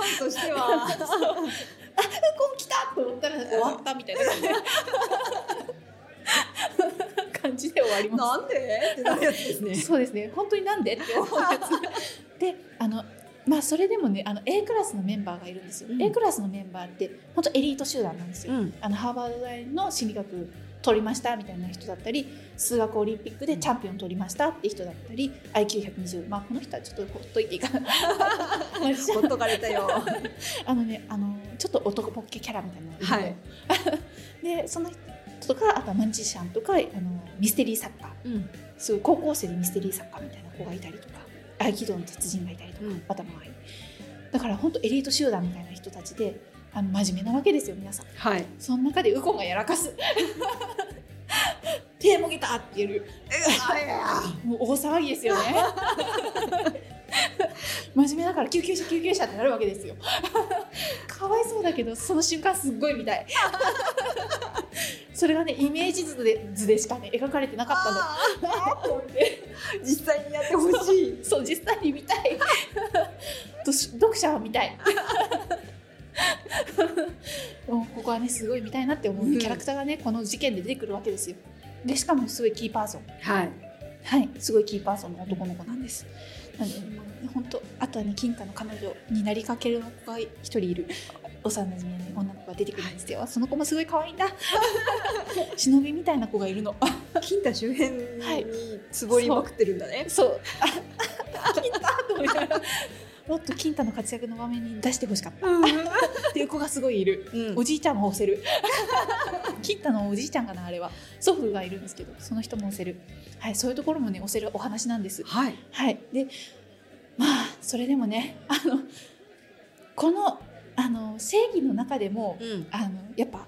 [0.00, 0.86] ァンとしては。
[2.02, 4.22] ウコン来たと思ったら終わったみたいな。
[7.40, 8.22] 感じで終わります。
[8.40, 8.54] なんで？
[8.54, 9.74] ってやつですね。
[9.74, 10.30] そうですね。
[10.34, 12.38] 本当になんでって思うやつ。
[12.40, 13.04] であの
[13.46, 16.02] まあそれでもねあの A クラスのメンバーがいるんですよ、うん。
[16.02, 18.72] A クラスのメンバーって本当エリート集団なんですよ、ん。
[18.80, 20.48] あのハーバード大の心理学
[20.84, 27.70] 取りましたみたいな人だったり数学オリンピックでチャンピオン取りましたって人だったり IQ120 まあこの人はちょっとほっといていいか。
[27.70, 27.90] なまあ
[29.14, 29.88] ほっとかれたよ。
[30.66, 33.34] あのねあのちょっと男ポッケキャラみたいなはい。
[34.44, 34.90] でその
[35.40, 36.82] 人とかあとはマンジシャンとかあの
[37.38, 38.14] ミステリー作家。
[38.24, 38.50] うん。
[38.76, 41.14] すごい高校生でミステリー作家みたいな子がいたりとか
[41.58, 43.02] 合気道の達人がいたりとか、うん。
[43.08, 43.50] 頭がいい。
[44.32, 46.38] だから本当エリート集団みたいな人たちで
[46.74, 48.06] あの真面目なわけですよ皆さん。
[48.16, 48.44] はい。
[48.58, 49.94] その中でウコンがやらかす。
[52.00, 53.06] 手もげたって言える。
[54.44, 55.54] もう大騒ぎですよね。
[57.94, 59.94] 真面目だから救急車救急車ってなるわけですよ。
[61.06, 63.24] かわいそうだけどその瞬間すっごい見たい。
[65.14, 67.76] それがねイメージ図で図でしかね描かれてなかっ
[68.42, 69.00] たの。
[69.84, 71.24] 実際にやってほしい。
[71.24, 72.36] そう実際に見たい。
[73.72, 74.76] 読者は見たい
[77.66, 79.38] ここはねすごい見たいなって思ううん。
[79.38, 81.36] キャラクターがねこの事件で出てくるわけですよ。
[81.84, 83.02] でしかもすごいキーパーソン。
[83.20, 83.50] はい。
[84.04, 84.28] はい。
[84.38, 86.06] すごいキーパーソンの男の子なんです。
[86.58, 86.76] なんで
[87.32, 90.86] 本当あとはね金太の彼女になりかける子が一人いる。
[91.44, 94.26] 幼馴染の、ね、女の子が出てくるんですよ、その子もすごい可愛いんだ。
[95.56, 96.74] 忍びみたいな子がいるの。
[97.20, 98.44] 金太周辺はい。
[98.44, 100.06] につぼりまくってるんだね。
[100.08, 100.40] そう。
[101.36, 102.62] あ金太と思いながら
[103.26, 105.46] もっと金太の活躍の場面に出してほしかった。
[105.46, 107.30] っていう子がすごいいる。
[107.32, 107.58] うん。
[107.58, 108.42] おじいちゃんも押せる。
[109.62, 110.90] 金太のおじいちゃんかなあれは。
[111.20, 113.00] 祖父がいるんですけどその人も押せる。
[113.38, 115.24] はいそういうところもね押せるお話なんです。
[115.24, 115.54] はい。
[115.72, 115.98] はい。
[116.12, 116.26] で
[117.16, 118.80] まあそれでもねあの
[119.96, 120.40] この
[120.76, 122.66] あの正義の中でもうん。
[122.70, 123.46] あのやっぱ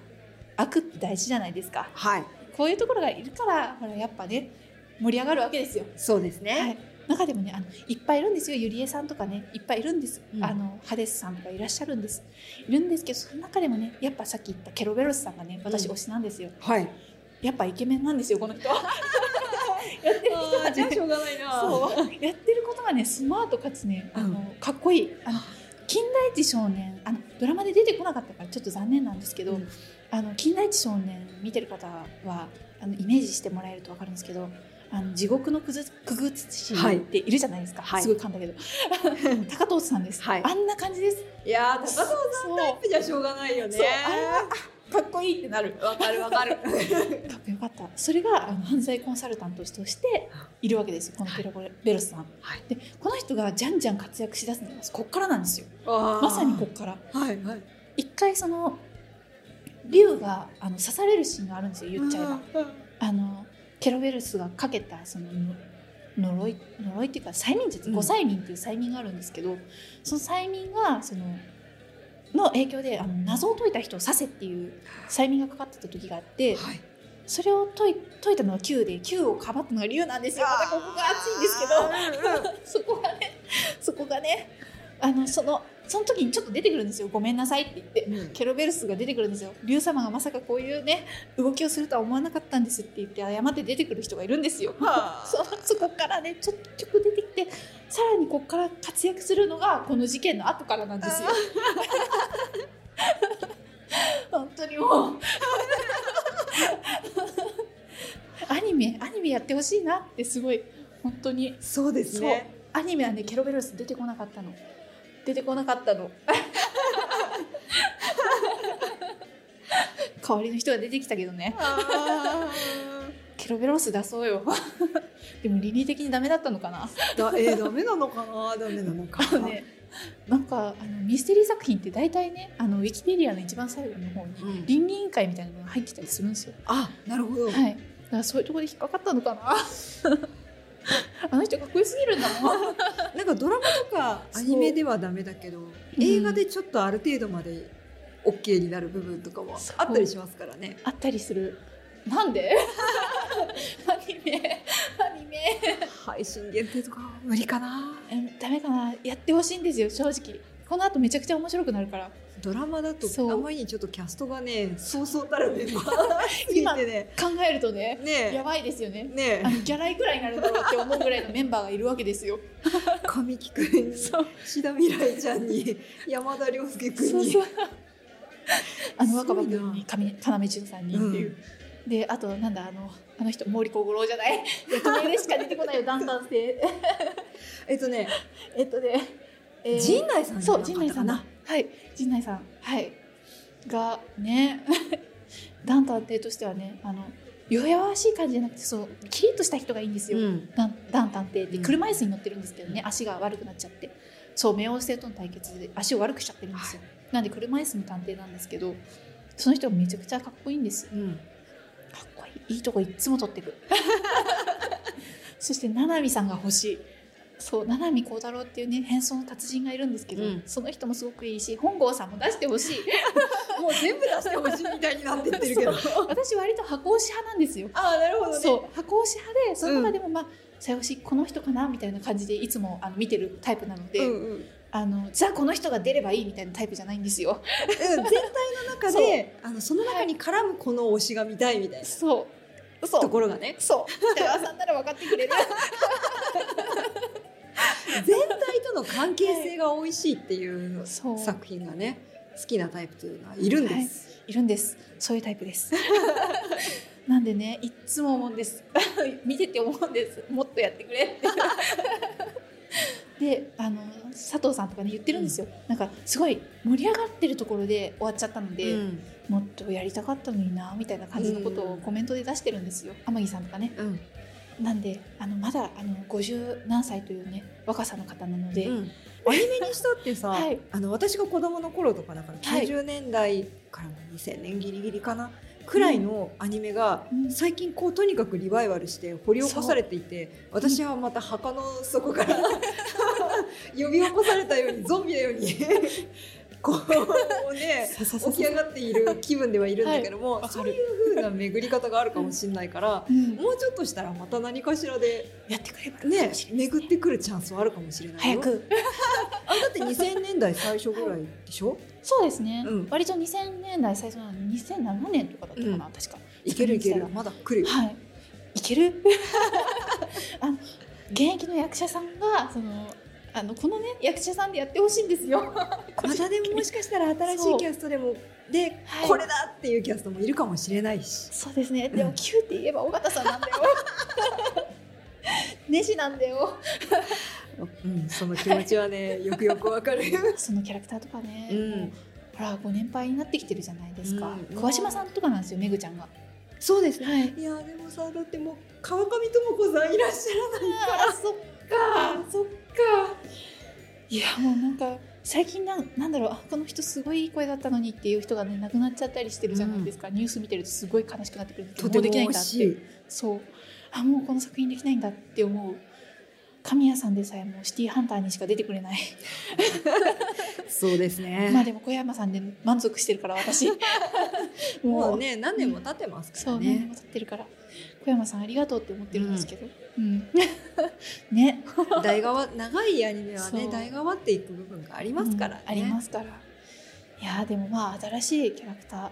[0.57, 1.87] 悪って大事じゃないですか。
[1.93, 2.23] はい。
[2.55, 4.49] こういうところがいるからほらやっぱね
[4.99, 5.85] 盛り上がるわけですよ。
[5.95, 6.71] そうですはね。
[6.71, 8.57] い、中でもねあのいっぱいいるんですよ。
[8.57, 10.43] ゆりえさんとかねいっぱいいるんです、うん。
[10.43, 12.23] あのハデスさんとかいらっしゃるんです。
[12.67, 15.91] いるんですけどその中でもねやっぱさっき言ったケロベロスさんがね私うん。
[15.93, 16.89] 推しなんですよ、はい。
[17.41, 18.67] やっぱイケメンなんですよこの人。
[18.69, 18.75] は
[20.03, 21.61] やってる人がねじゃあしょうがないな。
[21.61, 22.23] そう。
[22.23, 25.13] やってることがねスマートかつねあの、かっこいい。
[25.23, 25.39] あの
[25.87, 29.67] 金田一少年あのドラマで出てこなかったからちょっと残念なんですけど、うん。
[30.11, 32.47] あの金田一少年見てる方は
[32.79, 34.49] あのイメージしてもらえると分かるんですけど
[34.91, 38.01] あの地獄のくずくぐつしっているじゃないですか、はい。
[38.01, 38.53] すごい噛んだけど。
[39.57, 40.43] 高藤さんです、はい。
[40.43, 41.17] あんな感じです。
[41.45, 43.77] いやー高藤さんそうタイプじゃしょうがないよね。
[44.91, 45.75] かっこいいってなる。
[45.81, 46.55] わかるわかる。
[46.61, 47.89] かっこよかった。
[47.95, 50.29] それがあの犯罪コンサルタントとして
[50.61, 50.69] い。
[50.69, 51.15] るわけですよ。
[51.17, 51.51] このペロ
[51.83, 52.63] ベロスさん、はい。
[52.69, 55.67] でこの人がじゃんじゃん活躍しだすのがこっからなんですよ。
[55.85, 56.97] ままさにこっから。
[57.11, 57.61] はいはい。
[57.97, 58.77] 一回その
[59.89, 62.25] 竜があの刺されるシーンがあるんですよ言っちゃえ
[62.63, 63.45] ば、あの
[63.79, 65.55] ケロベルスがかけたそのの
[66.17, 69.57] 呪い呪いっていうか催眠術うん五催眠っていう催眠があるんですけど、
[70.03, 71.21] その催眠がその
[72.33, 74.73] の影響であの謎を解いた人を刺せっていう
[75.09, 76.81] 催眠がかかってた時があってはい。
[77.27, 80.45] それを解い解いたのは Q で Q をかばったのが龍なんですよ。
[80.45, 83.41] またここが熱いんですけど そこがね
[83.81, 84.49] そこがね
[85.01, 87.07] あのそのその時にちょっと出てくるんですよ。
[87.07, 88.03] ごめんなさいって言って。
[88.03, 88.33] うん。
[88.33, 89.53] ケロベルスが出てくるんですよ。
[89.63, 91.05] 龍様がまさかこういうね
[91.37, 94.73] 動きをするとは思わなかったんですって言って謝って出てくる人がいるんですよ。
[94.79, 95.25] はあ。
[95.27, 96.61] そそこからねちょっと
[96.99, 97.47] 出てきて
[97.89, 101.29] さらにここから活躍するのがこの事件の後からなんですよ。
[104.31, 105.19] 本当にもう。
[108.49, 110.63] アニメアニメやってほしいなってすごい
[111.03, 111.55] 本当に。
[111.59, 112.53] そうですね。
[112.73, 114.53] アニメはねケロベロス出てこなかったの
[115.27, 116.09] 出てこなかったの。
[120.25, 121.53] 代わりの人が出てきたけどね。
[121.57, 122.49] あ
[123.35, 124.41] ケロベロス出そうよ。
[125.43, 126.89] でも倫理的にダメだったのかな。
[127.15, 128.55] ーだえー、ダメなのかな？
[128.57, 129.65] ダメなのかね
[130.29, 134.65] なんかあのミステリー作品って大体ねあのウィキペディアの一番最後の方にうん。
[134.65, 136.53] 倫理委員会みたいなのが入ってたりするんですよ。
[136.65, 137.53] あなるほど、はい。
[137.53, 139.57] だからそういうところで引っかかったのかな
[141.29, 142.61] あの人かっこよすぎるんだもん。
[143.17, 145.59] なんかドラマとかアニメではダメだけど
[145.99, 147.69] 映画でちょっとある程度まで
[148.25, 150.77] OK になる部分とかもあったりしますからね。
[150.83, 151.57] あったりする。
[152.07, 152.51] なんで？
[153.87, 154.63] アニメ。
[154.99, 155.37] アニメ。
[156.05, 157.97] 配信限定とか無理かな。
[158.11, 158.93] うんダメかな。
[159.03, 162.11] やってほしいんですよ正直この後めちゃくちゃ面白くなるから。
[162.41, 165.07] ドラマだとあまりにちょっとキャストがねそう。
[165.07, 165.87] そうたるメンバー
[166.47, 167.09] すぎてね。
[167.19, 168.33] 考えるとねね。
[168.33, 169.09] やばいですよね。
[169.13, 169.41] えね。
[169.43, 172.39] あのギャラいくらになるんだろうって思うぐらいのメンバーがいるわけですよ。
[172.65, 174.27] え 神木くんにそう。
[174.45, 175.77] 志田未来ちゃんに
[176.07, 177.11] 山田涼介くんに。
[177.11, 177.43] そうそう。
[178.97, 181.37] あの若葉君に上要潤さんにっていう。
[181.87, 184.43] であとなんだあのあの人毛利小五郎じゃない。
[184.71, 186.61] 役名でしか出てこないよダンダン性
[187.67, 188.07] えっとね。
[188.55, 189.01] えっとね、
[189.63, 191.67] えー陣内さんじそう陣内さんはい。
[191.95, 192.41] 陣内さん。
[192.61, 192.91] はい。
[193.67, 194.63] がね。
[195.65, 197.03] ダン探偵としてはねあの
[197.49, 200.49] 弱々しい感じじゃなくてそうキリッとした人がいいんですよ、うん。
[200.55, 201.63] ダンダン探偵ってうん。
[201.63, 203.89] 車椅子に乗ってるんですけどね足が悪くなっちゃって。
[204.35, 208.75] そう冥王星との対決で足を悪くしちゃってるんですよ、なんで車椅子の探偵なんですけど
[209.35, 210.87] その人がめちゃくちゃかっこいいんです。
[210.93, 211.13] うん。
[211.91, 212.55] かっこいい。
[212.57, 213.55] いいとこいっつも取ってく。
[215.39, 216.79] そして七海さんが欲しい
[217.39, 220.43] そう七海幸太郎っていうね変装の達人がいるんですけど、うん。
[220.45, 222.77] その人もすごくいいし本郷さんも出してほしい。
[223.61, 225.71] もう全部出してほしいみたいになってってるけど。
[226.07, 227.69] 私割と箱押し派なんですよ。
[227.73, 228.39] ああなるほどね。
[228.39, 228.75] そう。
[228.75, 230.27] 箱押し派でその中でもまあ、
[230.59, 234.45] 最後しこの人かなみたいな感じでいつもあの見てるタイプなので、うんうん。
[234.71, 237.41] あのじゃあこの人が出ればいいみたいなタイプじゃないんですよ。
[237.67, 241.85] うん全体の中であのその中に絡むこの推しが見たいみたいな。
[241.85, 242.27] そ
[242.81, 242.87] う。
[242.87, 243.55] そとうころがね。
[243.59, 244.13] そう。
[244.13, 245.33] 北川さんなら分かってくれる
[247.87, 251.99] 全体との関係性が美味しいっていう作品がね
[252.39, 254.21] 好きなタイプというのはいるんです。
[254.27, 254.33] い。
[254.33, 254.77] るんです。
[254.99, 255.73] そういうタイプです。
[257.07, 258.63] なんでねいっつも思うんです。
[259.25, 260.23] 見てて思うんです。
[260.29, 261.27] もっとやってくれって。
[263.25, 268.99] であの佐藤さんとかね言ってるんですよ、なんかすごい盛り上がってるところで終わっちゃったので、うん。
[269.29, 272.93] もっとやりたかったのになみたいな感じのことをコメントで出してるんですよ。
[273.05, 273.73] 天城さんとかね。
[273.77, 273.99] うん
[274.61, 278.91] なんであのまだあの50何歳というね若さの方なので、うん。
[279.27, 282.67] アニメにしたってさ、はいあの私が子供の頃とかだからはい。
[282.67, 285.29] 90年代から2000年ギリギリかな
[285.65, 287.31] くらいのアニメがうん。
[287.31, 292.37] 最近こうとにかくリバイバルして掘り起こされていて私はまた墓の底から
[293.77, 295.55] 呼び起こされたようにゾンビのように
[296.67, 296.81] こ
[297.49, 300.49] うね起き上がっている気分ではいるんだけども、はい。
[300.49, 303.35] そういう風な巡り方があるかもしれないから、うん。
[303.35, 306.03] もうちょっとしたらまた何かしらでやってくれば。
[306.03, 308.41] ね巡ってくるチャンスはあるかもしれないよ。
[308.41, 308.69] 早く。
[309.45, 312.87] あだって2000年代最初ぐらいでしょ、そうですね、うん。
[312.89, 315.91] 割と2000年代最初なのに2007年とかだったかな、うん。
[315.93, 316.17] 確か。
[316.43, 317.03] いけるいける。
[317.03, 317.95] はいまだ来るよ、はい。
[318.55, 319.01] いける？
[320.41, 320.57] あの
[321.11, 322.87] 現役の役者さんがその
[323.37, 325.53] あのこのね役者さんでやってほしいんですよ。
[325.53, 328.15] またでももしかしたら新しそいうキャストでも
[328.51, 329.07] で、はい。
[329.07, 331.29] これだっていうキャストもいるかもしれないし。
[331.31, 331.89] そうですね。
[331.89, 333.55] でうんも Q って言えば尾形さんなんだよ。
[335.69, 336.57] ネジなんだよ。
[337.83, 340.03] うん、その気持ちはねよくよくわかる。
[340.37, 341.93] そのキャラクターとかね、うん。
[342.35, 346.07] ほらご年配になってきてるじゃないですか、うん桑島さんとかなんですよめぐちゃんが。
[346.59, 347.05] そうですね。
[347.05, 347.33] はい。
[347.37, 351.33] いやでもさだってもう川上智子さんいらっしゃらないあそっ
[351.67, 352.31] か。
[352.31, 352.66] そっか
[354.09, 362.63] いやもうなんか最近なんなんだろうあこの人すごいいい声だったのにっていう人がね亡くなっちゃったりしてるじゃないですか、ニュース見てるとすごい悲しくなってくるとてもできないんだって。
[362.63, 362.77] い
[363.09, 363.41] そう。
[363.91, 365.75] あもうこの作品できないんだって思う
[366.63, 368.97] 神谷さんでさえもうシティーハンターにしか出てくれない。
[370.69, 371.49] そうですね。
[371.53, 373.69] まあでも小山さんで満足してるから私。
[374.83, 376.59] もうね何年も経ってますからね。
[376.59, 376.95] そう何年も。
[376.95, 377.47] 経ってるから。
[378.05, 379.86] 小山さんありがとうって思ってるんですけど、うん
[381.31, 381.63] ね。
[382.03, 383.71] 代替わ長いアニメはねそう。
[383.71, 385.63] 代替わっていく部分がありますからね。
[385.65, 385.71] うん。
[385.71, 386.25] ありますから。
[386.25, 388.99] いやーでもまあ新しいキャラクター。
[389.05, 389.11] あ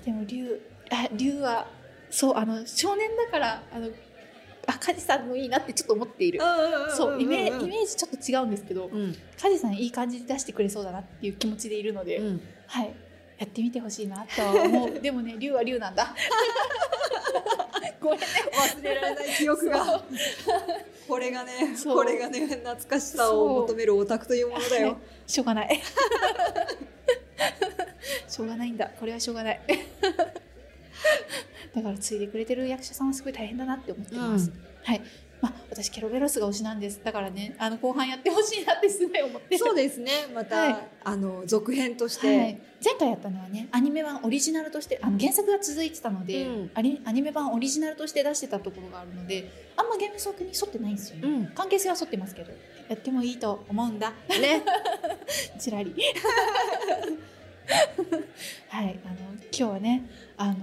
[0.00, 1.66] ーでも龍あ龍は
[2.10, 3.88] そうあの少年だからあの
[4.66, 6.40] あ梶さんもいいなってちょっと思っている、
[6.94, 9.16] そうイメイメージちょっと違うんですけどうん。
[9.38, 12.40] 梶さんいい感じで出してくれそうだなっていう気持ちでいるので、うん。
[12.66, 12.94] はい
[13.38, 15.00] やってみてほしいなとは思う。
[15.00, 16.14] でもね 龍は龍なんだ。
[18.00, 20.02] ごめんね忘れられない記憶が。
[21.06, 21.52] これがね
[21.84, 24.98] これがね懐かしさを求めるオタクというものだよ。
[25.26, 25.80] しょうがない。
[28.28, 28.90] しょうがないんだ。
[28.98, 29.60] これはしょうがない。
[31.74, 34.50] だからついでくれてる役者さんはすごい大変だなって思ってます、
[34.82, 35.02] はい
[35.40, 37.00] まあ私ケロベロスが推しなんです。
[37.02, 39.56] だからねあの後半やってほしいなってすごい思って。
[39.56, 40.10] るそうですね。
[40.34, 40.76] また、はい。
[41.04, 46.70] あの続編として、はい、前回やったのはねアニメ版オリジナルとしてあの原作が続いてたので、うん。
[46.74, 51.46] アニアニメ版オリジナルとして出してたところがあるのであんま原作に沿ってないんですよね、うん。
[51.54, 52.52] 関係性は沿ってますけど
[52.88, 54.12] やってもいいと思うんだ。
[54.28, 54.62] ね。
[55.58, 55.94] ちらり。
[58.68, 58.98] はい。
[59.04, 59.16] あの
[59.52, 60.56] 今日はねあの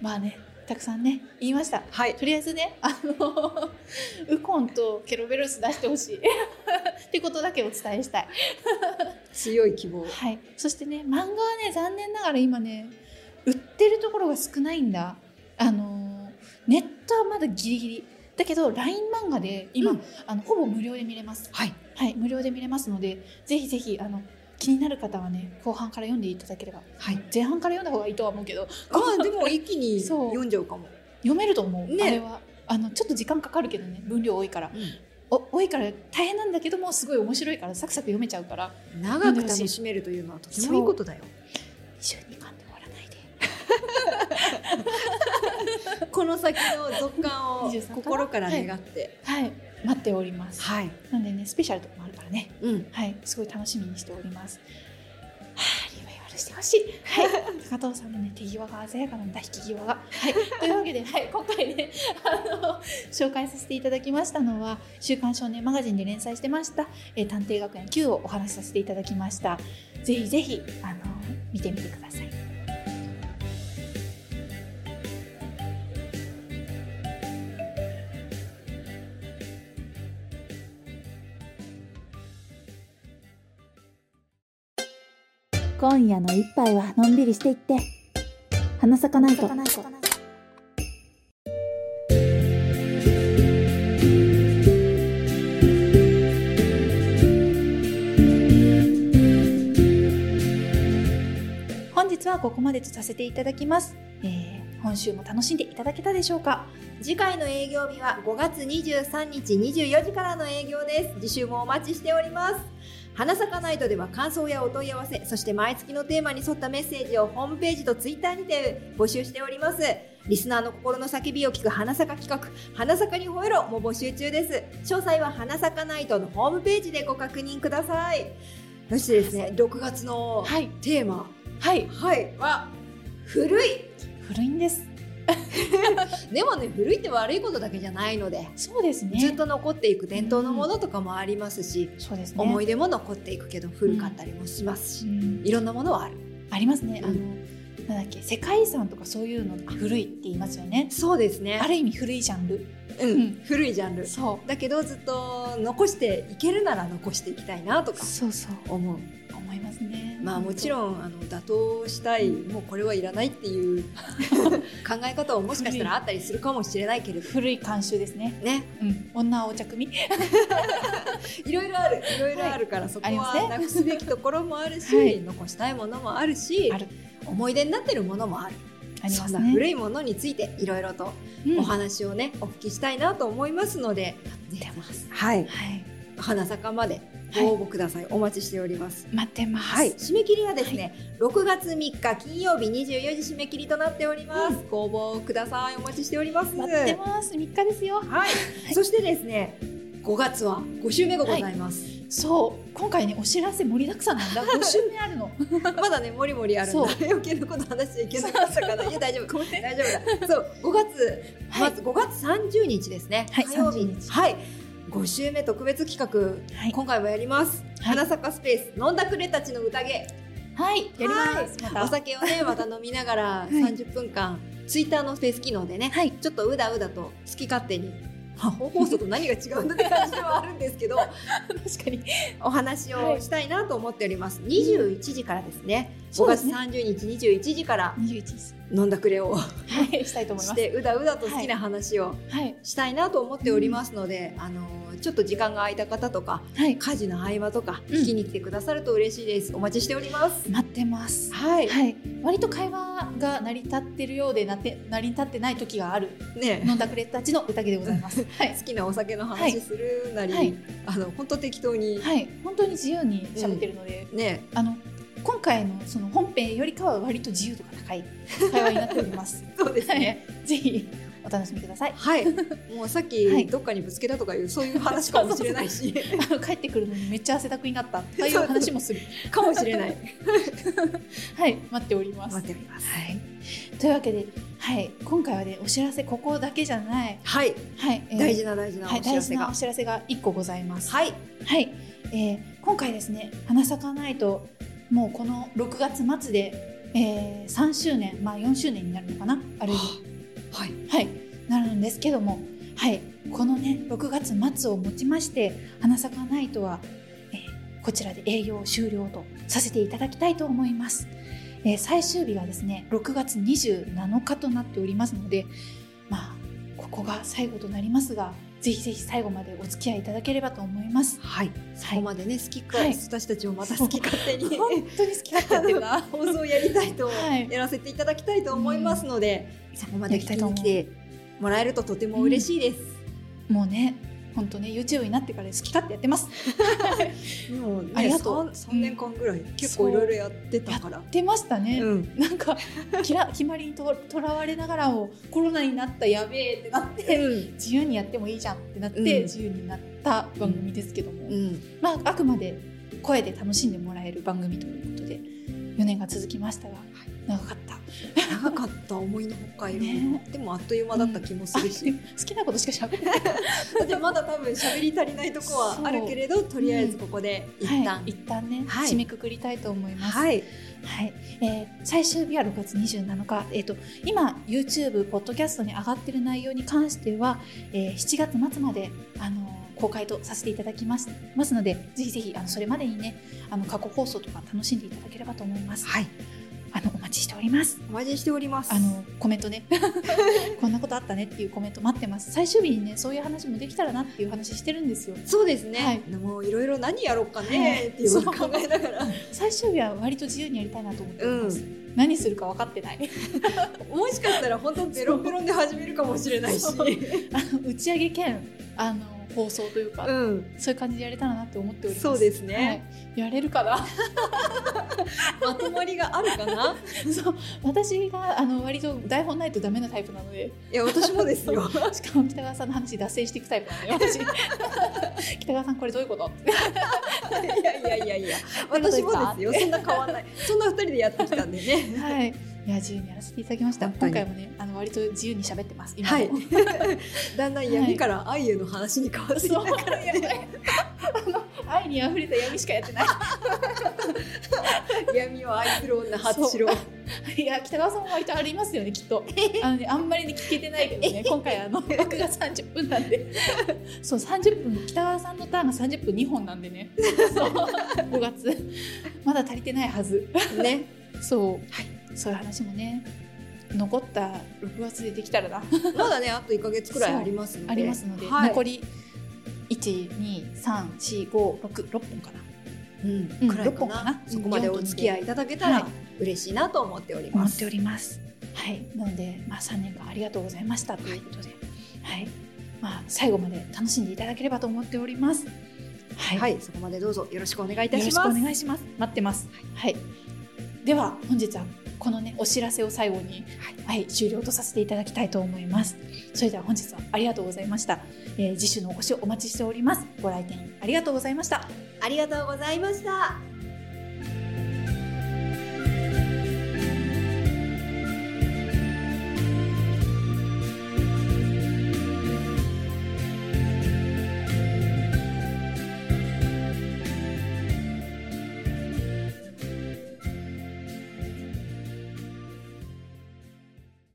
[0.00, 1.82] まあねたくさんね言いました。
[1.90, 2.16] はい。
[2.16, 3.70] とりあえずねあの
[4.28, 6.16] ウコンとケロベロス出してほしい。
[6.22, 8.28] ってことだけお伝えしたい。
[9.32, 10.04] 強い希望。
[10.04, 11.26] はい、そしてね漫画は
[11.64, 12.88] ね残念ながら今ね
[13.44, 15.16] 売ってるところが少ないんだ。
[15.58, 16.12] あのー
[16.66, 18.04] ネットはまだギリギリ。
[18.36, 18.96] だけど LINE
[19.26, 20.02] 漫画で今、うん。
[20.26, 21.50] あのほぼ無料で見れます。
[21.52, 21.74] はい。
[21.94, 22.14] はい。
[22.14, 24.22] 無料で見れますのでぜひぜひあの
[24.62, 27.20] 気になる方はね後半から読んでいただければ、はい。
[27.34, 28.66] 前半から読んだ方がいいとは思うけどあ
[29.18, 30.86] あでも一気に 読んじゃうかも、
[31.22, 32.04] 読めると思う、ね。
[32.04, 32.40] あれは。
[32.68, 34.70] あのちょっと時間かかるけどね分量多いから。
[35.30, 38.72] お多いから大変なんだけどもすごい面白いからサクサク読めちゃうから。
[39.00, 41.24] 長く楽しめるというのはとてもいいことだよ。
[42.00, 43.08] 12巻で終わらない
[45.98, 46.06] で。
[46.12, 49.18] この先の続刊を23かな心から願って。
[49.24, 52.50] はい待っておりますはい、なんでね、スペシャルとかもあるからね。
[52.60, 54.60] うんはい、すごい楽しみにしております。
[55.54, 56.80] はあ、リバイバルしてほしい。
[57.04, 57.28] はい、
[57.70, 59.84] 高藤さんのね、手際が鮮やかなんだ、引き際が。
[59.86, 61.90] はい、というわけで、はい、今回ね、
[62.24, 64.78] あの、紹介させていただきましたのは。
[65.00, 66.88] 週刊少年マガジンで連載してました。
[67.16, 69.58] えー探偵学園 Q をお話しさせていただきました。
[70.02, 71.00] ぜひぜひ、あの、
[71.52, 72.51] 見てみてください。
[85.82, 87.76] 今夜の一杯はのんびりしていって。
[88.80, 89.48] 花咲かないと。
[89.48, 89.58] 本
[102.08, 103.96] 日はここまでとさせていただきます。
[104.22, 106.66] えー今週も楽しんでいただけたでしょうか。
[107.00, 111.20] 次回の営業日は5月23日24時からの営業です。
[111.20, 112.56] 次週もお待ちしております。
[113.14, 119.82] 花咲かナイトでは感想やお問い合わせそして毎月のテーマに沿ったメッセージをホームページとツイッターにて募集しております
[120.26, 124.44] リスナーの心の叫びを聞く花咲か企画花咲かに吠えろも募集中で
[124.84, 128.32] す詳細は花咲かナイトのホームページでご確認ください
[128.88, 130.68] そしてですね6月のはい。
[130.80, 131.26] テーマ
[131.60, 131.86] はい。
[131.86, 132.68] はいは
[133.24, 133.84] 古い
[134.28, 134.91] 古いんです。
[136.32, 139.18] でもね古いって悪いことだけじゃないのでそうですね。
[139.20, 142.42] ずっと残っていく伝統のものとかもありますし、そうですね。
[142.42, 146.16] 思い出も残っていくけど古かったりもしますし、うんいろんなものはある
[146.50, 147.00] ありますね。
[147.02, 150.88] うんあの、なんだっけ、世界遺産とかそういうの古いって言いますよね。
[150.90, 152.66] そうですねある意味古いジャンル。
[153.00, 157.94] うんうん古いジャンルそだけどずっと残していけるなら残していきたいなとう。
[157.94, 158.52] かそうそう。
[158.68, 158.98] 思う
[159.52, 160.18] 思いますね。
[160.22, 160.70] まあもちん。
[160.70, 163.84] ろんあの妥協したいもうこれはいらないっていう
[164.88, 168.40] 考え方ももしかしたらあったりするかもしれないけれど古い慣習ですね。
[168.42, 169.10] ねうん。
[169.14, 169.88] 女はお茶組。
[171.44, 176.86] いろいろあるいろいろあるから、そこありますねはなくすべきところもあるし、はい残したいものもあるしある
[177.26, 178.54] 思い出になってるものもある
[179.02, 179.50] ありまそんな。
[179.50, 181.12] 古いものについていろいろと
[181.46, 184.16] うんお話をね、お聞きしたいなと思いますので、
[184.50, 185.06] 出てます。
[185.10, 185.84] はい、はい。
[186.16, 187.00] 花坂まで
[187.40, 189.06] ご応募ください、お待ちしております。
[189.12, 189.66] 待ってます。
[189.68, 194.58] はい、締め切りはですね、6月3日金曜日24時締め切りとなっております。
[194.70, 196.54] ご応募ください、お待ちしております。
[196.54, 197.34] 待ってます。
[197.34, 198.00] 3日ですよ。
[198.00, 198.30] はい、
[198.74, 199.56] そしてですね、
[200.02, 201.92] 5月は5週目がございます。
[202.12, 202.70] そう。
[202.74, 204.42] 今回ね、お知らせ盛りだくさんなんだ。
[204.44, 205.30] 5週目あるの。
[205.80, 206.80] まだね、もりもりあるんだ。
[207.00, 208.84] 余計なこと話しちゃいけなかったかな。
[208.84, 209.38] いや、大丈夫。
[209.38, 210.28] 大丈夫だ。
[210.28, 213.26] そう、5月、はいまず5月30日ですね。
[213.30, 214.36] はい火曜日30日はい。
[214.92, 216.72] 5週目特別企画、はい。
[216.72, 217.96] 今回もやります、はい。
[217.96, 220.06] 花坂スペース飲んだくれたちの宴。
[220.54, 220.84] はい。
[220.84, 221.56] やります。
[221.62, 221.84] また。
[221.84, 223.54] お酒をね また飲みながらい。
[223.54, 226.12] 30分間、ツイッターのスペース機能でね、はい。
[226.12, 227.90] ちょっとうだうだと好き勝手に
[228.36, 230.96] まあ本放送と何が違うんだって感じではあるんですけど
[231.64, 232.02] 確かに。
[232.42, 236.54] お話をしたいなと思っております、21時からですね5月そうですね。
[236.54, 239.46] 30日21時から21です飲んだくれをは
[239.92, 240.04] い。
[240.04, 240.60] したいと思います。
[240.60, 242.54] してうだうだと好きな話をはい。
[242.62, 244.66] したいなと思っておりますので、あの
[245.00, 246.76] ちょっと時間が空いた方とかはい。
[246.76, 247.96] 家事の合間とかうん。
[247.96, 250.50] 聞きに来てくださると嬉しいです、お待ちしております。
[250.50, 251.32] 待ってます。
[251.32, 251.96] はい、はい。
[252.22, 256.10] 割と会話が成り立ってるようでなって成り立ってない時がある。
[256.36, 256.62] ね。
[256.66, 258.24] 飲んだくれたちの宴でございます。
[258.38, 258.54] はい。
[258.58, 260.54] 好きなお酒の話するなり、はい。
[260.86, 262.28] あの本当適当に、はい。
[262.42, 264.44] 本当に自由に喋ってるので、ね。
[264.54, 264.76] あの
[265.22, 268.04] 今回のその本編よりかは割と自由度が高い
[268.50, 269.44] 会話になっております。
[269.56, 270.24] そうですね。
[270.28, 270.46] はい。
[270.46, 270.88] ぜひ
[271.24, 271.92] お楽しみください。
[271.94, 272.24] はい、
[272.74, 273.46] もうさっき、はい。
[273.46, 275.94] どっかにぶつけたとかいうそういう話かもしれないし。
[276.30, 278.00] あの帰ってくるのにめっちゃ汗だくになった。
[278.00, 279.00] という話もする。
[279.30, 279.96] かもしれない。
[281.36, 282.34] はい、待っております。
[282.34, 282.86] 待っております。
[282.88, 283.20] はい。
[283.78, 284.26] というわけで、
[284.58, 287.54] はい、今回はねお知らせここだけじゃない、はい。
[287.76, 290.90] はい、えー大事な大事なはい、お知らせが、大事なお知らせが一個ございます。
[290.90, 291.12] はい。
[291.44, 291.72] はい、
[292.12, 294.46] えー今回ですね花咲かないと
[294.92, 296.52] もうこの6月末で、
[296.94, 299.78] えー、3周年まあ4周年になるのかなあれで
[300.52, 300.72] はい。
[300.90, 301.08] はい。
[301.48, 302.38] なるんですけども
[302.76, 303.00] はい。
[303.32, 306.78] このね6月末をもちまして花咲かないとは、
[307.32, 311.08] えーこちらで営業終了とさせていただきたいと思います、
[311.64, 315.46] えー最終日がですね6月27日となっておりますので
[316.08, 316.34] まあ
[316.76, 321.18] ここが最後となりますがぜひぜひ最後までお付き合いいただければと思います。
[321.20, 322.94] はい、そこまでね好きか、はい。
[322.94, 330.36] 私たちもまた好き勝手に本当に好き勝手な放送をやりたいと、はいやらせていただきたいと思いますので、そこまで来て
[331.40, 332.78] もらえるととても嬉しいです。
[333.48, 333.96] もうね
[334.34, 336.28] 本当ね YouTube になってから好き勝手やってます。
[337.48, 338.50] で も、ね、 ありがとう。
[338.52, 340.98] 三三年間ぐらい、結構いろいろやってたから。
[340.98, 341.02] や。
[341.02, 342.56] ってましたね、うん、なんか
[343.02, 347.18] きら 決まりにととらわれながらもコロナになったやべえってなって
[347.54, 349.22] 自由にやってもいいじゃんってなって、うん。
[349.22, 352.58] 自由になった番組ですけども、うん、まああくまで
[353.02, 355.20] 声で楽しんでもらえる番組ということで
[355.76, 356.76] 4年が続きましたが
[357.26, 357.78] 長かった。
[358.42, 358.96] 長かった。
[358.96, 359.94] 思いのほかいろいろ。
[359.94, 360.28] ね。
[360.32, 363.20] でもあっという間だった気もするし、あ好きなことしか喋ってない。
[363.22, 363.30] だ
[363.84, 368.88] ってまだ多分喋り足りないとこはあるけれど、とりあえずここで一旦、はい、一旦ね、はい。
[368.90, 370.16] 締めくくりたいと思います。
[370.16, 370.42] はい、
[370.84, 377.38] はい、えー最終日は6月27日、えー、と今 YouTube、ポッドキャストに上がっている内容に関しては、
[377.72, 383.20] えー7月末まで、あのー公開とさせていただきますますのでぜひぜひあのそれまでにね
[383.50, 385.86] あの過去放送とか楽しんでいただければと思います。
[385.86, 386.06] はい、
[386.72, 387.78] あのお待ちしております。
[387.88, 388.72] お待ちしております。
[388.72, 389.64] あのコメントね。
[390.60, 392.32] こんなことあったねっていうコメント待ってます。
[392.32, 395.16] 最終日にねそういう話もできたらなっていう話してるんですよ。
[395.26, 396.00] そうですね、はい。
[396.16, 397.50] もういろいろ何やろうかはい。
[397.50, 401.62] ねっていう考えながら、最終日は割と自由にやりたいなと思ってます、
[401.94, 403.10] 何するか分かってない。
[403.90, 406.74] もしかしたら本当ベロンベロンで始めるかもしれないし、あ
[407.54, 408.40] の打ち上げ兼
[408.76, 412.02] あの放送というか、うん、そういう感じでやれたらなって思っております。
[412.02, 412.82] そうですね。
[413.16, 413.84] はい、やれるかな？
[415.40, 416.76] まとまりがあるかな？
[417.12, 417.34] そう。
[417.62, 420.50] 私があの割と台本ないとダメなタイプなので。
[420.72, 421.68] いや私もですよ。
[421.92, 424.18] しかも北川さんの話脱線していくタイプなので私。
[425.40, 426.30] 北川さんこれどういうこと？
[427.42, 428.36] いやいやいやいや、
[428.70, 429.52] 私もかですよ。
[429.60, 430.24] そんな変わんない。
[430.36, 431.98] そんな二人でやってきたんでね。
[431.98, 432.34] はい
[432.64, 433.88] いや自由にやらせていただきました。
[433.88, 436.28] 今回もねあの割と自由に喋ってます今はい。
[436.28, 436.38] も、
[437.36, 440.00] だんだん闇から愛への話に変わってきたそうから。
[440.00, 440.48] やばい
[441.02, 443.04] あの愛に溢れた闇しかやってない。
[445.14, 446.68] 闇を愛する女初白。
[447.36, 449.24] いや北川さんも割とありますよねきっと。
[449.62, 453.26] あの、ね、あんまりね聞けてないけどね 今回あの僕が30分なんで。
[454.02, 456.90] そう30分北川さんのターンが30分2本なんでね。
[457.34, 457.50] そう。
[457.50, 458.72] 5月。
[459.24, 460.28] まだ足りてないはず。
[460.62, 460.84] ね。
[461.20, 461.66] そう、
[462.14, 463.04] そういう話もね
[463.74, 465.62] 残った6月でできたらな
[465.96, 467.72] まだねあと一ヶ月くらいありますので。
[467.72, 468.82] ありますので、はい、残り
[469.70, 472.40] 1234566本かな
[473.04, 474.22] うんうんくらいか六本かなな。
[474.26, 475.86] そこまでお付き合いいただけたら
[476.20, 477.52] 嬉しいなと思っております。
[477.52, 478.20] 思っております。
[478.54, 481.56] はい、なので、まあ、3年間ありがとうございましたということで、
[482.02, 482.28] はい、
[482.80, 485.46] まあ、最後まで楽しんでいただければと思っております。
[486.16, 488.40] はい、はい、そこまでどうぞよろしくお願いいたよろしくおします。
[488.40, 488.84] 願いします。
[488.98, 489.48] 待ってます。
[489.74, 489.96] はい、
[490.84, 491.64] では、本日は
[492.02, 493.44] このね、お知らせを最後に、
[493.86, 495.96] はい、終了とさせていただきたいと思います。
[496.34, 498.00] それでは、本日はありがとうございました。
[498.38, 500.04] えー次週のお越しをお待ちしております。
[500.20, 501.68] ご来店ありがとうございました。
[502.00, 503.51] ありがとうございました。